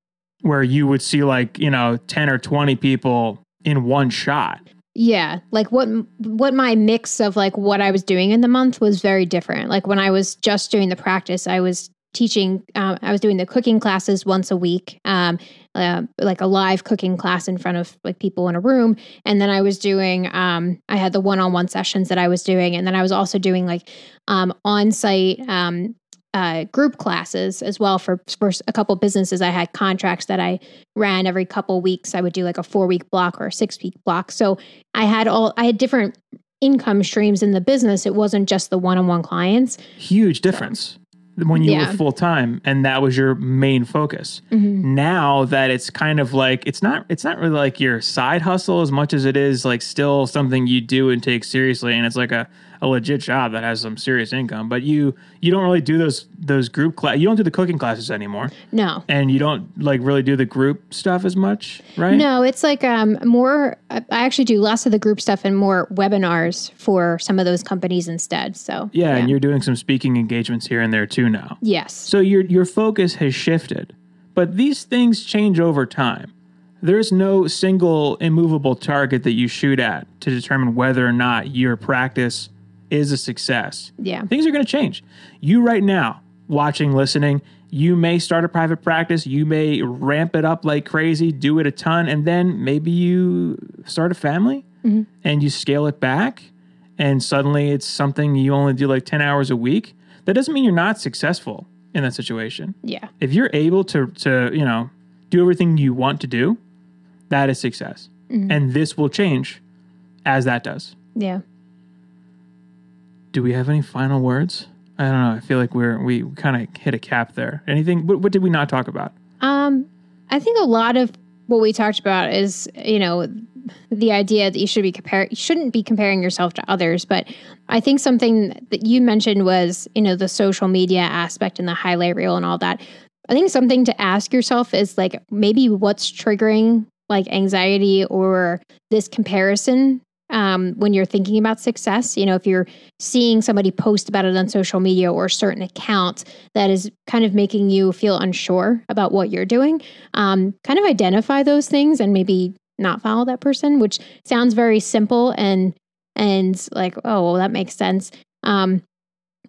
where 0.42 0.62
you 0.62 0.86
would 0.86 1.02
see 1.02 1.24
like, 1.24 1.58
you 1.58 1.70
know, 1.70 1.96
10 2.06 2.30
or 2.30 2.38
20 2.38 2.76
people 2.76 3.40
in 3.64 3.84
one 3.84 4.10
shot. 4.10 4.60
Yeah, 4.94 5.38
like 5.52 5.70
what 5.70 5.88
what 6.18 6.54
my 6.54 6.74
mix 6.74 7.20
of 7.20 7.36
like 7.36 7.56
what 7.56 7.80
I 7.80 7.92
was 7.92 8.02
doing 8.02 8.32
in 8.32 8.40
the 8.40 8.48
month 8.48 8.80
was 8.80 9.00
very 9.00 9.24
different. 9.24 9.70
Like 9.70 9.86
when 9.86 10.00
I 10.00 10.10
was 10.10 10.34
just 10.36 10.72
doing 10.72 10.88
the 10.88 10.96
practice, 10.96 11.46
I 11.46 11.60
was 11.60 11.88
teaching. 12.14 12.62
Um, 12.74 12.98
I 13.02 13.12
was 13.12 13.20
doing 13.20 13.36
the 13.36 13.46
cooking 13.46 13.80
classes 13.80 14.24
once 14.24 14.50
a 14.50 14.56
week, 14.56 15.00
um, 15.04 15.38
uh, 15.74 16.02
like 16.18 16.40
a 16.40 16.46
live 16.46 16.84
cooking 16.84 17.16
class 17.16 17.48
in 17.48 17.58
front 17.58 17.76
of 17.76 17.96
like 18.04 18.18
people 18.18 18.48
in 18.48 18.56
a 18.56 18.60
room, 18.60 18.96
and 19.24 19.40
then 19.40 19.50
I 19.50 19.60
was 19.60 19.78
doing. 19.78 20.32
Um, 20.34 20.80
I 20.88 20.96
had 20.96 21.12
the 21.12 21.20
one 21.20 21.38
on 21.38 21.52
one 21.52 21.68
sessions 21.68 22.08
that 22.08 22.18
I 22.18 22.28
was 22.28 22.42
doing, 22.42 22.74
and 22.76 22.86
then 22.86 22.94
I 22.94 23.02
was 23.02 23.12
also 23.12 23.38
doing 23.38 23.66
like 23.66 23.88
um, 24.28 24.52
on 24.64 24.92
site. 24.92 25.40
Um, 25.48 25.94
uh, 26.34 26.64
group 26.64 26.98
classes 26.98 27.62
as 27.62 27.80
well 27.80 27.98
for, 27.98 28.22
for 28.38 28.52
a 28.68 28.72
couple 28.72 28.94
businesses. 28.96 29.40
I 29.40 29.48
had 29.48 29.72
contracts 29.72 30.26
that 30.26 30.38
I 30.38 30.60
ran 30.94 31.26
every 31.26 31.46
couple 31.46 31.80
weeks. 31.80 32.14
I 32.14 32.20
would 32.20 32.34
do 32.34 32.44
like 32.44 32.58
a 32.58 32.62
four 32.62 32.86
week 32.86 33.10
block 33.10 33.40
or 33.40 33.46
a 33.46 33.52
six 33.52 33.82
week 33.82 33.94
block. 34.04 34.30
So 34.30 34.58
I 34.92 35.06
had 35.06 35.26
all 35.26 35.54
I 35.56 35.64
had 35.64 35.78
different 35.78 36.18
income 36.60 37.02
streams 37.02 37.42
in 37.42 37.52
the 37.52 37.62
business. 37.62 38.04
It 38.04 38.14
wasn't 38.14 38.46
just 38.46 38.68
the 38.68 38.78
one 38.78 38.98
on 38.98 39.06
one 39.06 39.22
clients. 39.22 39.78
Huge 39.96 40.42
difference 40.42 40.98
when 41.46 41.62
you 41.62 41.72
Yeah. 41.72 41.90
were 41.90 41.96
full 41.96 42.12
time 42.12 42.60
and 42.64 42.84
that 42.84 43.00
was 43.02 43.16
your 43.16 43.34
main 43.36 43.84
focus. 43.84 44.42
Mm-hmm. 44.50 44.94
Now 44.94 45.44
that 45.46 45.70
it's 45.70 45.90
kind 45.90 46.20
of 46.20 46.34
like 46.34 46.64
it's 46.66 46.82
not 46.82 47.04
it's 47.08 47.24
not 47.24 47.38
really 47.38 47.50
like 47.54 47.78
your 47.80 48.00
side 48.00 48.42
hustle 48.42 48.80
as 48.80 48.90
much 48.90 49.12
as 49.14 49.24
it 49.24 49.36
is 49.36 49.64
like 49.64 49.82
still 49.82 50.26
something 50.26 50.66
you 50.66 50.80
do 50.80 51.10
and 51.10 51.22
take 51.22 51.44
seriously 51.44 51.94
and 51.94 52.04
it's 52.06 52.16
like 52.16 52.32
a, 52.32 52.48
a 52.80 52.86
legit 52.86 53.20
job 53.20 53.52
that 53.52 53.62
has 53.62 53.80
some 53.80 53.96
serious 53.96 54.32
income. 54.32 54.68
But 54.68 54.82
you 54.82 55.14
you 55.40 55.50
don't 55.50 55.62
really 55.62 55.80
do 55.80 55.98
those 55.98 56.26
those 56.38 56.68
group 56.68 56.96
class 56.96 57.18
you 57.18 57.26
don't 57.26 57.36
do 57.36 57.42
the 57.42 57.50
cooking 57.50 57.78
classes 57.78 58.10
anymore. 58.10 58.50
No. 58.72 59.02
And 59.08 59.30
you 59.30 59.38
don't 59.38 59.68
like 59.82 60.00
really 60.02 60.22
do 60.22 60.36
the 60.36 60.44
group 60.44 60.94
stuff 60.94 61.24
as 61.24 61.36
much, 61.36 61.80
right? 61.96 62.14
No, 62.16 62.42
it's 62.42 62.62
like 62.62 62.84
um 62.84 63.18
more 63.24 63.76
I 63.90 64.02
actually 64.10 64.44
do 64.44 64.60
less 64.60 64.86
of 64.86 64.92
the 64.92 64.98
group 64.98 65.20
stuff 65.20 65.44
and 65.44 65.56
more 65.56 65.86
webinars 65.92 66.70
for 66.72 67.18
some 67.18 67.38
of 67.38 67.44
those 67.44 67.62
companies 67.62 68.08
instead. 68.08 68.56
So 68.56 68.90
Yeah, 68.92 69.16
and 69.16 69.28
you're 69.28 69.40
doing 69.40 69.62
some 69.62 69.76
speaking 69.76 70.16
engagements 70.16 70.66
here 70.66 70.80
and 70.80 70.92
there 70.92 71.06
too 71.06 71.28
now. 71.28 71.58
yes. 71.60 71.92
So 71.94 72.20
your 72.20 72.42
your 72.42 72.64
focus 72.64 73.14
has 73.16 73.34
shifted. 73.34 73.94
But 74.34 74.56
these 74.56 74.84
things 74.84 75.24
change 75.24 75.58
over 75.58 75.84
time. 75.84 76.32
There's 76.80 77.10
no 77.10 77.48
single 77.48 78.14
immovable 78.18 78.76
target 78.76 79.24
that 79.24 79.32
you 79.32 79.48
shoot 79.48 79.80
at 79.80 80.06
to 80.20 80.30
determine 80.30 80.76
whether 80.76 81.04
or 81.04 81.12
not 81.12 81.56
your 81.56 81.76
practice 81.76 82.48
is 82.90 83.12
a 83.12 83.16
success. 83.16 83.92
Yeah. 83.98 84.24
Things 84.26 84.46
are 84.46 84.50
going 84.50 84.64
to 84.64 84.70
change. 84.70 85.04
You 85.40 85.62
right 85.62 85.82
now, 85.82 86.22
watching, 86.48 86.92
listening, 86.92 87.42
you 87.70 87.96
may 87.96 88.18
start 88.18 88.44
a 88.44 88.48
private 88.48 88.82
practice, 88.82 89.26
you 89.26 89.44
may 89.44 89.82
ramp 89.82 90.34
it 90.34 90.44
up 90.44 90.64
like 90.64 90.86
crazy, 90.86 91.32
do 91.32 91.58
it 91.58 91.66
a 91.66 91.70
ton, 91.70 92.08
and 92.08 92.26
then 92.26 92.64
maybe 92.64 92.90
you 92.90 93.58
start 93.84 94.10
a 94.10 94.14
family 94.14 94.64
mm-hmm. 94.84 95.02
and 95.22 95.42
you 95.42 95.50
scale 95.50 95.86
it 95.86 96.00
back 96.00 96.44
and 96.98 97.22
suddenly 97.22 97.70
it's 97.70 97.86
something 97.86 98.34
you 98.34 98.52
only 98.52 98.72
do 98.72 98.88
like 98.88 99.04
10 99.04 99.22
hours 99.22 99.50
a 99.50 99.56
week. 99.56 99.94
That 100.24 100.34
doesn't 100.34 100.52
mean 100.52 100.64
you're 100.64 100.74
not 100.74 100.98
successful 100.98 101.66
in 101.94 102.02
that 102.02 102.12
situation. 102.12 102.74
Yeah. 102.82 103.08
If 103.20 103.32
you're 103.32 103.50
able 103.52 103.84
to 103.84 104.08
to, 104.08 104.50
you 104.52 104.64
know, 104.64 104.90
do 105.30 105.40
everything 105.40 105.78
you 105.78 105.94
want 105.94 106.20
to 106.22 106.26
do, 106.26 106.58
that 107.28 107.48
is 107.48 107.58
success. 107.58 108.08
Mm-hmm. 108.28 108.50
And 108.50 108.74
this 108.74 108.96
will 108.98 109.08
change 109.08 109.62
as 110.26 110.44
that 110.44 110.64
does. 110.64 110.96
Yeah. 111.14 111.40
Do 113.32 113.42
we 113.42 113.52
have 113.52 113.68
any 113.68 113.82
final 113.82 114.20
words? 114.20 114.66
I 114.98 115.04
don't 115.04 115.12
know. 115.12 115.30
I 115.30 115.40
feel 115.40 115.58
like 115.58 115.74
we're 115.74 116.02
we 116.02 116.24
kind 116.34 116.60
of 116.60 116.76
hit 116.80 116.94
a 116.94 116.98
cap 116.98 117.34
there. 117.34 117.62
Anything? 117.68 118.06
What, 118.06 118.20
what 118.20 118.32
did 118.32 118.42
we 118.42 118.50
not 118.50 118.68
talk 118.68 118.88
about? 118.88 119.12
Um, 119.40 119.88
I 120.30 120.40
think 120.40 120.58
a 120.58 120.64
lot 120.64 120.96
of 120.96 121.12
what 121.46 121.60
we 121.60 121.72
talked 121.72 122.00
about 122.00 122.32
is, 122.32 122.68
you 122.74 122.98
know, 122.98 123.26
the 123.90 124.12
idea 124.12 124.50
that 124.50 124.58
you 124.58 124.66
should 124.66 124.82
be 124.82 124.92
compare 124.92 125.28
you 125.30 125.36
shouldn't 125.36 125.72
be 125.72 125.82
comparing 125.82 126.22
yourself 126.22 126.54
to 126.54 126.70
others. 126.70 127.04
But 127.04 127.28
I 127.68 127.80
think 127.80 128.00
something 128.00 128.66
that 128.70 128.84
you 128.86 129.00
mentioned 129.00 129.44
was, 129.44 129.88
you 129.94 130.02
know, 130.02 130.16
the 130.16 130.28
social 130.28 130.68
media 130.68 131.00
aspect 131.00 131.58
and 131.58 131.68
the 131.68 131.74
highlight 131.74 132.16
reel 132.16 132.36
and 132.36 132.44
all 132.44 132.58
that. 132.58 132.80
I 133.28 133.34
think 133.34 133.50
something 133.50 133.84
to 133.84 134.00
ask 134.00 134.32
yourself 134.32 134.72
is 134.72 134.96
like 134.96 135.22
maybe 135.30 135.68
what's 135.68 136.10
triggering 136.10 136.86
like 137.08 137.28
anxiety 137.28 138.04
or 138.06 138.60
this 138.90 139.08
comparison 139.08 140.00
um, 140.30 140.74
when 140.74 140.92
you're 140.92 141.04
thinking 141.04 141.38
about 141.38 141.60
success. 141.60 142.16
You 142.16 142.26
know, 142.26 142.34
if 142.34 142.46
you're 142.46 142.66
seeing 142.98 143.42
somebody 143.42 143.70
post 143.70 144.08
about 144.08 144.24
it 144.24 144.36
on 144.36 144.48
social 144.48 144.80
media 144.80 145.12
or 145.12 145.26
a 145.26 145.30
certain 145.30 145.62
account 145.62 146.24
that 146.54 146.70
is 146.70 146.90
kind 147.06 147.24
of 147.24 147.34
making 147.34 147.70
you 147.70 147.92
feel 147.92 148.18
unsure 148.18 148.82
about 148.88 149.12
what 149.12 149.30
you're 149.30 149.44
doing, 149.44 149.80
um, 150.14 150.54
kind 150.64 150.78
of 150.78 150.84
identify 150.84 151.42
those 151.42 151.68
things 151.68 152.00
and 152.00 152.12
maybe 152.12 152.54
not 152.78 153.02
follow 153.02 153.24
that 153.24 153.40
person, 153.40 153.80
which 153.80 153.98
sounds 154.24 154.54
very 154.54 154.80
simple 154.80 155.34
and 155.36 155.74
and 156.16 156.68
like, 156.72 156.96
oh, 157.04 157.22
well, 157.22 157.34
that 157.34 157.52
makes 157.52 157.74
sense. 157.74 158.10
Um, 158.42 158.82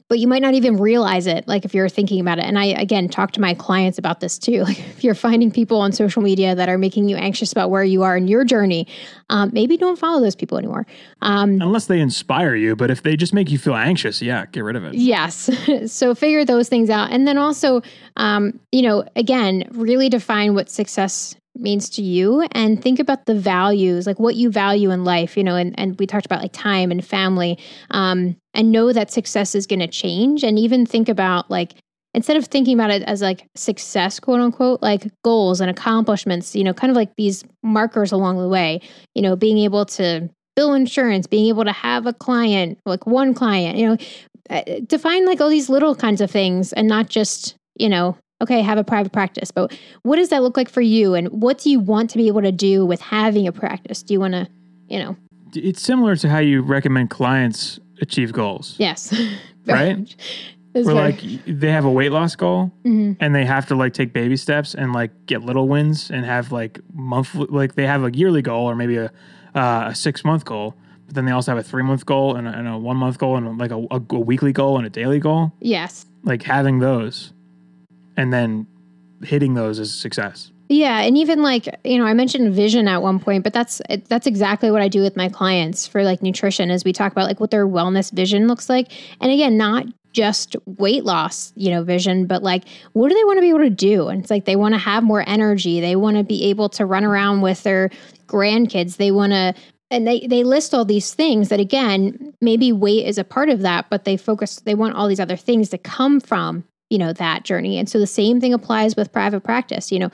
but 0.09 0.19
you 0.19 0.27
might 0.27 0.41
not 0.41 0.53
even 0.53 0.77
realize 0.77 1.27
it 1.27 1.47
like 1.47 1.63
if 1.63 1.73
you're 1.73 1.87
thinking 1.87 2.19
about 2.19 2.39
it 2.39 2.45
and 2.45 2.59
i 2.59 2.65
again 2.65 3.07
talk 3.07 3.31
to 3.31 3.39
my 3.39 3.53
clients 3.53 3.97
about 3.97 4.19
this 4.19 4.37
too 4.37 4.63
like 4.63 4.79
if 4.79 5.03
you're 5.03 5.15
finding 5.15 5.49
people 5.51 5.79
on 5.79 5.91
social 5.91 6.21
media 6.21 6.53
that 6.55 6.67
are 6.67 6.77
making 6.77 7.07
you 7.07 7.15
anxious 7.15 7.51
about 7.51 7.69
where 7.69 7.83
you 7.83 8.03
are 8.03 8.17
in 8.17 8.27
your 8.27 8.43
journey 8.43 8.85
um, 9.29 9.49
maybe 9.53 9.77
don't 9.77 9.99
follow 9.99 10.19
those 10.19 10.35
people 10.35 10.57
anymore 10.57 10.85
um, 11.21 11.61
Unless 11.61 11.87
they 11.87 11.99
inspire 11.99 12.55
you, 12.55 12.75
but 12.75 12.89
if 12.89 13.03
they 13.03 13.15
just 13.15 13.33
make 13.33 13.51
you 13.51 13.57
feel 13.57 13.75
anxious, 13.75 14.21
yeah, 14.21 14.45
get 14.47 14.63
rid 14.63 14.75
of 14.75 14.83
it. 14.85 14.95
Yes. 14.95 15.49
so 15.91 16.15
figure 16.15 16.45
those 16.45 16.69
things 16.69 16.89
out. 16.89 17.11
And 17.11 17.27
then 17.27 17.37
also, 17.37 17.81
um, 18.17 18.59
you 18.71 18.81
know, 18.81 19.03
again, 19.15 19.67
really 19.71 20.09
define 20.09 20.55
what 20.55 20.69
success 20.69 21.35
means 21.59 21.89
to 21.91 22.01
you 22.01 22.47
and 22.51 22.81
think 22.81 22.99
about 22.99 23.25
the 23.25 23.35
values, 23.35 24.07
like 24.07 24.19
what 24.19 24.35
you 24.35 24.49
value 24.49 24.91
in 24.91 25.03
life, 25.03 25.37
you 25.37 25.43
know, 25.43 25.55
and, 25.55 25.77
and 25.79 25.99
we 25.99 26.07
talked 26.07 26.25
about 26.25 26.41
like 26.41 26.53
time 26.53 26.91
and 26.91 27.05
family, 27.05 27.59
um, 27.91 28.35
and 28.53 28.71
know 28.71 28.91
that 28.93 29.11
success 29.11 29.55
is 29.55 29.67
going 29.67 29.79
to 29.79 29.87
change. 29.87 30.43
And 30.43 30.57
even 30.57 30.85
think 30.85 31.09
about 31.09 31.49
like, 31.51 31.75
instead 32.13 32.37
of 32.37 32.45
thinking 32.45 32.73
about 32.73 32.91
it 32.91 33.03
as 33.03 33.21
like 33.21 33.45
success, 33.55 34.19
quote 34.19 34.39
unquote, 34.39 34.81
like 34.81 35.07
goals 35.23 35.61
and 35.61 35.69
accomplishments, 35.69 36.55
you 36.55 36.63
know, 36.63 36.73
kind 36.73 36.89
of 36.89 36.95
like 36.95 37.15
these 37.17 37.43
markers 37.61 38.11
along 38.11 38.37
the 38.37 38.49
way, 38.49 38.81
you 39.13 39.21
know, 39.21 39.35
being 39.35 39.57
able 39.59 39.85
to 39.85 40.29
bill 40.55 40.73
insurance, 40.73 41.27
being 41.27 41.47
able 41.47 41.63
to 41.63 41.71
have 41.71 42.05
a 42.05 42.13
client, 42.13 42.79
like 42.85 43.05
one 43.05 43.33
client, 43.33 43.77
you 43.77 43.87
know, 43.87 43.97
uh, 44.49 44.63
define 44.87 45.25
like 45.25 45.39
all 45.39 45.49
these 45.49 45.69
little 45.69 45.95
kinds 45.95 46.21
of 46.21 46.31
things 46.31 46.73
and 46.73 46.87
not 46.87 47.07
just, 47.07 47.55
you 47.75 47.87
know, 47.87 48.17
okay, 48.41 48.61
have 48.61 48.77
a 48.77 48.83
private 48.83 49.11
practice, 49.11 49.51
but 49.51 49.77
what 50.03 50.15
does 50.17 50.29
that 50.29 50.41
look 50.43 50.55
like 50.57 50.69
for 50.69 50.81
you? 50.81 51.13
And 51.13 51.27
what 51.29 51.57
do 51.59 51.69
you 51.69 51.79
want 51.79 52.09
to 52.11 52.17
be 52.17 52.27
able 52.27 52.41
to 52.41 52.51
do 52.51 52.85
with 52.85 53.01
having 53.01 53.47
a 53.47 53.51
practice? 53.51 54.01
Do 54.03 54.13
you 54.13 54.19
want 54.19 54.33
to, 54.33 54.47
you 54.87 54.99
know, 54.99 55.15
It's 55.55 55.81
similar 55.81 56.15
to 56.17 56.29
how 56.29 56.39
you 56.39 56.61
recommend 56.61 57.09
clients 57.09 57.79
achieve 58.01 58.31
goals. 58.33 58.75
yes. 58.77 59.13
Right? 59.65 59.97
Very- 60.73 60.93
like 60.95 61.21
they 61.45 61.71
have 61.71 61.83
a 61.85 61.91
weight 61.91 62.11
loss 62.11 62.35
goal 62.35 62.71
Mhm. 62.85 63.17
and 63.19 63.35
they 63.35 63.43
have 63.45 63.65
to 63.67 63.75
like 63.75 63.93
take 63.93 64.13
baby 64.13 64.37
steps 64.37 64.73
and 64.73 64.93
like 64.93 65.11
get 65.25 65.41
little 65.43 65.67
wins 65.67 66.09
and 66.11 66.23
have 66.25 66.51
like 66.51 66.79
monthly 66.93 67.45
like 67.49 67.75
they 67.75 67.85
have 67.87 68.03
a 68.03 68.11
yearly 68.11 68.41
goal 68.41 68.65
or 68.69 68.75
maybe 68.75 68.95
a 68.97 69.11
uh, 69.55 69.87
a 69.89 69.95
six 69.95 70.23
month 70.23 70.45
goal, 70.45 70.75
but 71.07 71.15
then 71.15 71.25
they 71.25 71.31
also 71.31 71.51
have 71.51 71.57
a 71.57 71.63
three 71.63 71.81
month 71.83 72.05
goal 72.05 72.35
and 72.35 72.47
a, 72.47 72.51
and 72.51 72.67
a 72.67 72.77
one 72.77 72.97
month 72.97 73.17
goal 73.17 73.35
and 73.35 73.57
like 73.57 73.71
a, 73.71 73.77
a, 73.91 73.99
a 74.11 74.19
weekly 74.19 74.51
goal 74.53 74.77
and 74.77 74.85
a 74.85 74.89
daily 74.89 75.19
goal. 75.19 75.51
yes. 75.59 76.05
Like 76.23 76.43
having 76.43 76.79
those 76.79 77.33
and 78.19 78.33
then 78.33 78.67
hitting 79.23 79.53
those 79.53 79.79
is 79.79 79.93
success. 79.93 80.51
Yeah, 80.67 80.99
and 80.99 81.17
even 81.17 81.41
like 81.41 81.67
you 81.83 81.97
know, 81.97 82.05
I 82.05 82.13
mentioned 82.13 82.53
vision 82.53 82.87
at 82.87 83.01
one 83.01 83.19
point, 83.19 83.43
but 83.43 83.53
that's 83.53 83.81
that's 84.07 84.27
exactly 84.27 84.69
what 84.69 84.81
I 84.81 84.87
do 84.87 85.01
with 85.01 85.15
my 85.15 85.29
clients 85.29 85.87
for 85.87 86.03
like 86.03 86.21
nutrition, 86.21 86.69
as 86.69 86.83
we 86.83 86.93
talk 86.93 87.11
about 87.11 87.25
like 87.25 87.39
what 87.39 87.49
their 87.49 87.65
wellness 87.65 88.11
vision 88.11 88.47
looks 88.47 88.69
like, 88.69 88.91
and 89.21 89.31
again, 89.31 89.57
not 89.57 89.85
just 90.11 90.55
weight 90.65 91.05
loss, 91.05 91.53
you 91.55 91.71
know, 91.71 91.83
vision, 91.83 92.27
but 92.27 92.43
like 92.43 92.65
what 92.93 93.09
do 93.09 93.15
they 93.15 93.23
want 93.23 93.37
to 93.37 93.41
be 93.41 93.49
able 93.49 93.59
to 93.59 93.69
do? 93.69 94.09
And 94.09 94.21
it's 94.21 94.29
like 94.29 94.45
they 94.45 94.55
want 94.55 94.73
to 94.73 94.79
have 94.79 95.03
more 95.03 95.23
energy, 95.27 95.79
they 95.79 95.95
want 95.95 96.17
to 96.17 96.23
be 96.23 96.43
able 96.45 96.67
to 96.69 96.85
run 96.85 97.05
around 97.05 97.41
with 97.41 97.63
their 97.63 97.89
grandkids, 98.27 98.97
they 98.97 99.11
want 99.11 99.31
to. 99.31 99.53
And 99.91 100.05
they, 100.05 100.27
they 100.27 100.43
list 100.43 100.75
all 100.75 100.85
these 100.85 101.15
things 101.15 101.49
that 101.49 101.59
again, 101.59 102.35
maybe 102.41 102.71
weight 102.71 103.07
is 103.07 103.17
a 103.17 103.23
part 103.23 103.49
of 103.49 103.61
that, 103.61 103.89
but 103.89 104.03
they 104.03 104.17
focus, 104.17 104.57
they 104.57 104.75
want 104.75 104.93
all 104.93 105.07
these 105.07 105.19
other 105.19 105.35
things 105.35 105.69
to 105.69 105.79
come 105.79 106.19
from, 106.19 106.63
you 106.89 106.97
know, 106.97 107.13
that 107.13 107.43
journey. 107.43 107.77
And 107.77 107.87
so 107.87 107.99
the 107.99 108.07
same 108.07 108.41
thing 108.41 108.53
applies 108.53 108.95
with 108.95 109.11
private 109.11 109.41
practice. 109.41 109.91
You 109.91 109.99
know, 109.99 110.11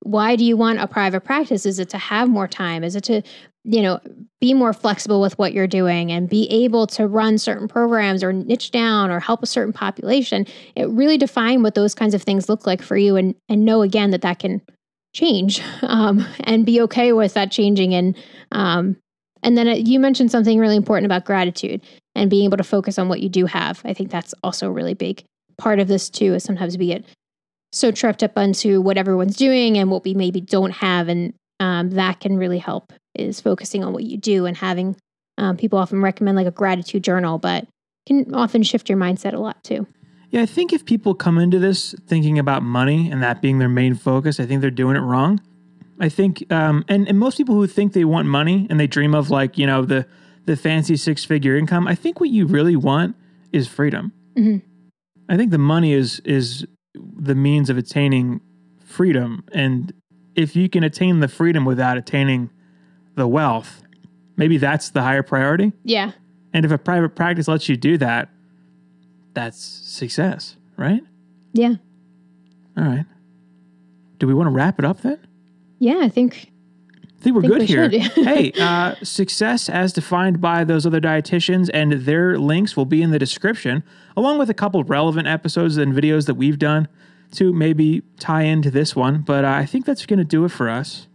why 0.00 0.36
do 0.36 0.44
you 0.44 0.56
want 0.56 0.80
a 0.80 0.86
private 0.86 1.22
practice? 1.22 1.66
Is 1.66 1.78
it 1.78 1.88
to 1.90 1.98
have 1.98 2.28
more 2.28 2.48
time? 2.48 2.84
Is 2.84 2.94
it 2.94 3.04
to 3.04 3.22
you 3.66 3.80
know 3.80 3.98
be 4.40 4.52
more 4.52 4.74
flexible 4.74 5.22
with 5.22 5.38
what 5.38 5.54
you're 5.54 5.66
doing 5.66 6.12
and 6.12 6.28
be 6.28 6.46
able 6.50 6.86
to 6.88 7.06
run 7.06 7.38
certain 7.38 7.66
programs 7.66 8.22
or 8.22 8.32
niche 8.32 8.70
down 8.70 9.10
or 9.10 9.20
help 9.20 9.42
a 9.42 9.46
certain 9.46 9.72
population? 9.72 10.46
It 10.76 10.88
really 10.90 11.16
define 11.16 11.62
what 11.62 11.74
those 11.74 11.94
kinds 11.94 12.14
of 12.14 12.22
things 12.22 12.48
look 12.48 12.66
like 12.66 12.82
for 12.82 12.96
you 12.96 13.16
and 13.16 13.34
and 13.48 13.64
know 13.64 13.82
again 13.82 14.10
that 14.10 14.22
that 14.22 14.38
can 14.38 14.60
change 15.14 15.62
um, 15.82 16.26
and 16.40 16.66
be 16.66 16.80
okay 16.82 17.12
with 17.12 17.34
that 17.34 17.50
changing 17.50 17.94
and 17.94 18.16
um, 18.52 18.96
and 19.42 19.56
then 19.58 19.68
uh, 19.68 19.74
you 19.74 20.00
mentioned 20.00 20.30
something 20.30 20.58
really 20.58 20.76
important 20.76 21.06
about 21.06 21.24
gratitude 21.24 21.82
and 22.14 22.30
being 22.30 22.44
able 22.44 22.56
to 22.56 22.64
focus 22.64 22.98
on 22.98 23.08
what 23.08 23.20
you 23.20 23.28
do 23.28 23.46
have. 23.46 23.82
I 23.84 23.92
think 23.92 24.10
that's 24.10 24.34
also 24.42 24.70
really 24.70 24.94
big 24.94 25.24
part 25.56 25.80
of 25.80 25.88
this 25.88 26.10
too 26.10 26.34
is 26.34 26.44
sometimes 26.44 26.76
we 26.78 26.88
get 26.88 27.04
so 27.72 27.90
tripped 27.90 28.22
up 28.22 28.36
onto 28.36 28.80
what 28.80 28.96
everyone's 28.96 29.36
doing 29.36 29.78
and 29.78 29.90
what 29.90 30.04
we 30.04 30.14
maybe 30.14 30.40
don't 30.40 30.70
have 30.70 31.08
and 31.08 31.34
um, 31.60 31.90
that 31.90 32.20
can 32.20 32.36
really 32.36 32.58
help 32.58 32.92
is 33.14 33.40
focusing 33.40 33.84
on 33.84 33.92
what 33.92 34.04
you 34.04 34.16
do 34.16 34.46
and 34.46 34.56
having 34.56 34.96
um, 35.38 35.56
people 35.56 35.78
often 35.78 36.00
recommend 36.00 36.36
like 36.36 36.46
a 36.46 36.52
gratitude 36.52 37.02
journal 37.02 37.38
but 37.38 37.66
can 38.06 38.34
often 38.34 38.62
shift 38.62 38.88
your 38.88 38.98
mindset 38.98 39.32
a 39.32 39.38
lot 39.38 39.62
too 39.64 39.86
Yeah, 40.30 40.42
I 40.42 40.46
think 40.46 40.72
if 40.72 40.84
people 40.84 41.14
come 41.14 41.38
into 41.38 41.58
this 41.58 41.94
thinking 42.06 42.38
about 42.38 42.62
money 42.62 43.10
and 43.10 43.22
that 43.22 43.40
being 43.40 43.58
their 43.58 43.68
main 43.68 43.94
focus, 43.94 44.40
I 44.40 44.46
think 44.46 44.60
they're 44.60 44.70
doing 44.70 44.96
it 44.96 45.00
wrong. 45.00 45.40
I 46.00 46.08
think, 46.08 46.44
um, 46.52 46.84
and, 46.88 47.08
and 47.08 47.18
most 47.18 47.36
people 47.36 47.54
who 47.54 47.68
think 47.68 47.92
they 47.92 48.04
want 48.04 48.26
money 48.26 48.66
and 48.68 48.80
they 48.80 48.88
dream 48.88 49.14
of 49.14 49.30
like, 49.30 49.56
you 49.56 49.66
know, 49.66 49.84
the, 49.84 50.06
the 50.44 50.56
fancy 50.56 50.96
six 50.96 51.24
figure 51.24 51.56
income, 51.56 51.86
I 51.86 51.94
think 51.94 52.18
what 52.18 52.30
you 52.30 52.46
really 52.46 52.74
want 52.74 53.14
is 53.52 53.68
freedom. 53.68 54.12
Mhm. 54.36 54.62
I 55.28 55.36
think 55.36 55.50
the 55.50 55.58
money 55.58 55.92
is, 55.92 56.20
is 56.20 56.66
the 56.94 57.34
means 57.34 57.70
of 57.70 57.76
attaining 57.78 58.40
freedom. 58.84 59.44
And 59.52 59.92
if 60.34 60.54
you 60.56 60.68
can 60.68 60.84
attain 60.84 61.20
the 61.20 61.28
freedom 61.28 61.64
without 61.64 61.96
attaining 61.96 62.50
the 63.16 63.26
wealth, 63.26 63.82
maybe 64.36 64.58
that's 64.58 64.90
the 64.90 65.02
higher 65.02 65.22
priority. 65.22 65.72
yeah 65.84 66.12
And 66.52 66.64
if 66.64 66.70
a 66.72 66.78
private 66.78 67.10
practice 67.16 67.48
lets 67.48 67.68
you 67.68 67.76
do 67.76 67.96
that, 67.98 68.28
that's 69.34 69.58
success, 69.60 70.56
right? 70.76 71.02
yeah 71.52 71.74
All 72.76 72.84
right. 72.84 73.04
Do 74.18 74.26
we 74.26 74.34
want 74.34 74.46
to 74.48 74.50
wrap 74.52 74.78
it 74.78 74.84
up 74.84 75.00
then? 75.02 75.18
yeah 75.80 75.98
i 76.02 76.08
think 76.08 76.50
think 77.24 77.34
we're 77.34 77.42
Think 77.42 77.52
good 77.52 77.90
we 77.90 77.98
here. 77.98 78.10
hey, 78.14 78.52
uh, 78.60 78.94
success 79.02 79.68
as 79.68 79.92
defined 79.92 80.40
by 80.40 80.62
those 80.62 80.86
other 80.86 81.00
dietitians, 81.00 81.70
and 81.74 81.92
their 81.92 82.38
links 82.38 82.76
will 82.76 82.84
be 82.84 83.02
in 83.02 83.10
the 83.10 83.18
description, 83.18 83.82
along 84.16 84.38
with 84.38 84.50
a 84.50 84.54
couple 84.54 84.78
of 84.78 84.88
relevant 84.90 85.26
episodes 85.26 85.76
and 85.76 85.92
videos 85.92 86.26
that 86.26 86.34
we've 86.34 86.58
done 86.58 86.86
to 87.32 87.52
maybe 87.52 88.02
tie 88.20 88.42
into 88.42 88.70
this 88.70 88.94
one. 88.94 89.22
But 89.22 89.44
uh, 89.44 89.48
I 89.48 89.66
think 89.66 89.86
that's 89.86 90.06
going 90.06 90.18
to 90.18 90.24
do 90.24 90.44
it 90.44 90.50
for 90.50 90.68
us. 90.68 91.08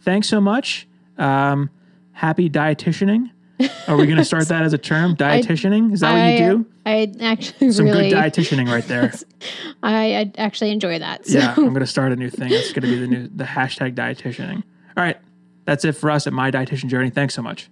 Thanks 0.00 0.28
so 0.28 0.40
much. 0.40 0.88
Um, 1.18 1.68
happy 2.12 2.48
dietitianing. 2.48 3.30
Are 3.88 3.96
we 3.96 4.06
going 4.06 4.16
to 4.16 4.24
start 4.24 4.48
that 4.48 4.62
as 4.62 4.72
a 4.72 4.78
term? 4.78 5.16
Dietitianing? 5.16 5.92
Is 5.92 6.00
that 6.00 6.12
what 6.12 6.40
you 6.40 6.56
do? 6.56 6.66
I 6.86 7.12
actually 7.20 7.72
Some 7.72 7.86
really 7.86 8.08
good 8.08 8.16
dietitianing 8.16 8.68
right 8.68 8.84
there. 8.84 9.12
I, 9.82 10.14
I 10.14 10.32
actually 10.38 10.70
enjoy 10.70 10.98
that 10.98 11.26
so 11.26 11.38
Yeah, 11.38 11.54
I'm 11.56 11.68
going 11.68 11.80
to 11.80 11.86
start 11.86 12.12
a 12.12 12.16
new 12.16 12.30
thing. 12.30 12.52
It's 12.52 12.72
going 12.72 12.82
to 12.82 12.88
be 12.88 12.98
the 12.98 13.06
new 13.06 13.28
the 13.28 13.44
hashtag 13.44 13.94
dietitianing. 13.94 14.62
All 14.96 15.04
right, 15.04 15.18
that's 15.64 15.84
it 15.84 15.92
for 15.92 16.10
us 16.10 16.26
at 16.26 16.32
my 16.32 16.50
dietitian 16.50 16.88
journey. 16.88 17.10
Thanks 17.10 17.34
so 17.34 17.42
much. 17.42 17.70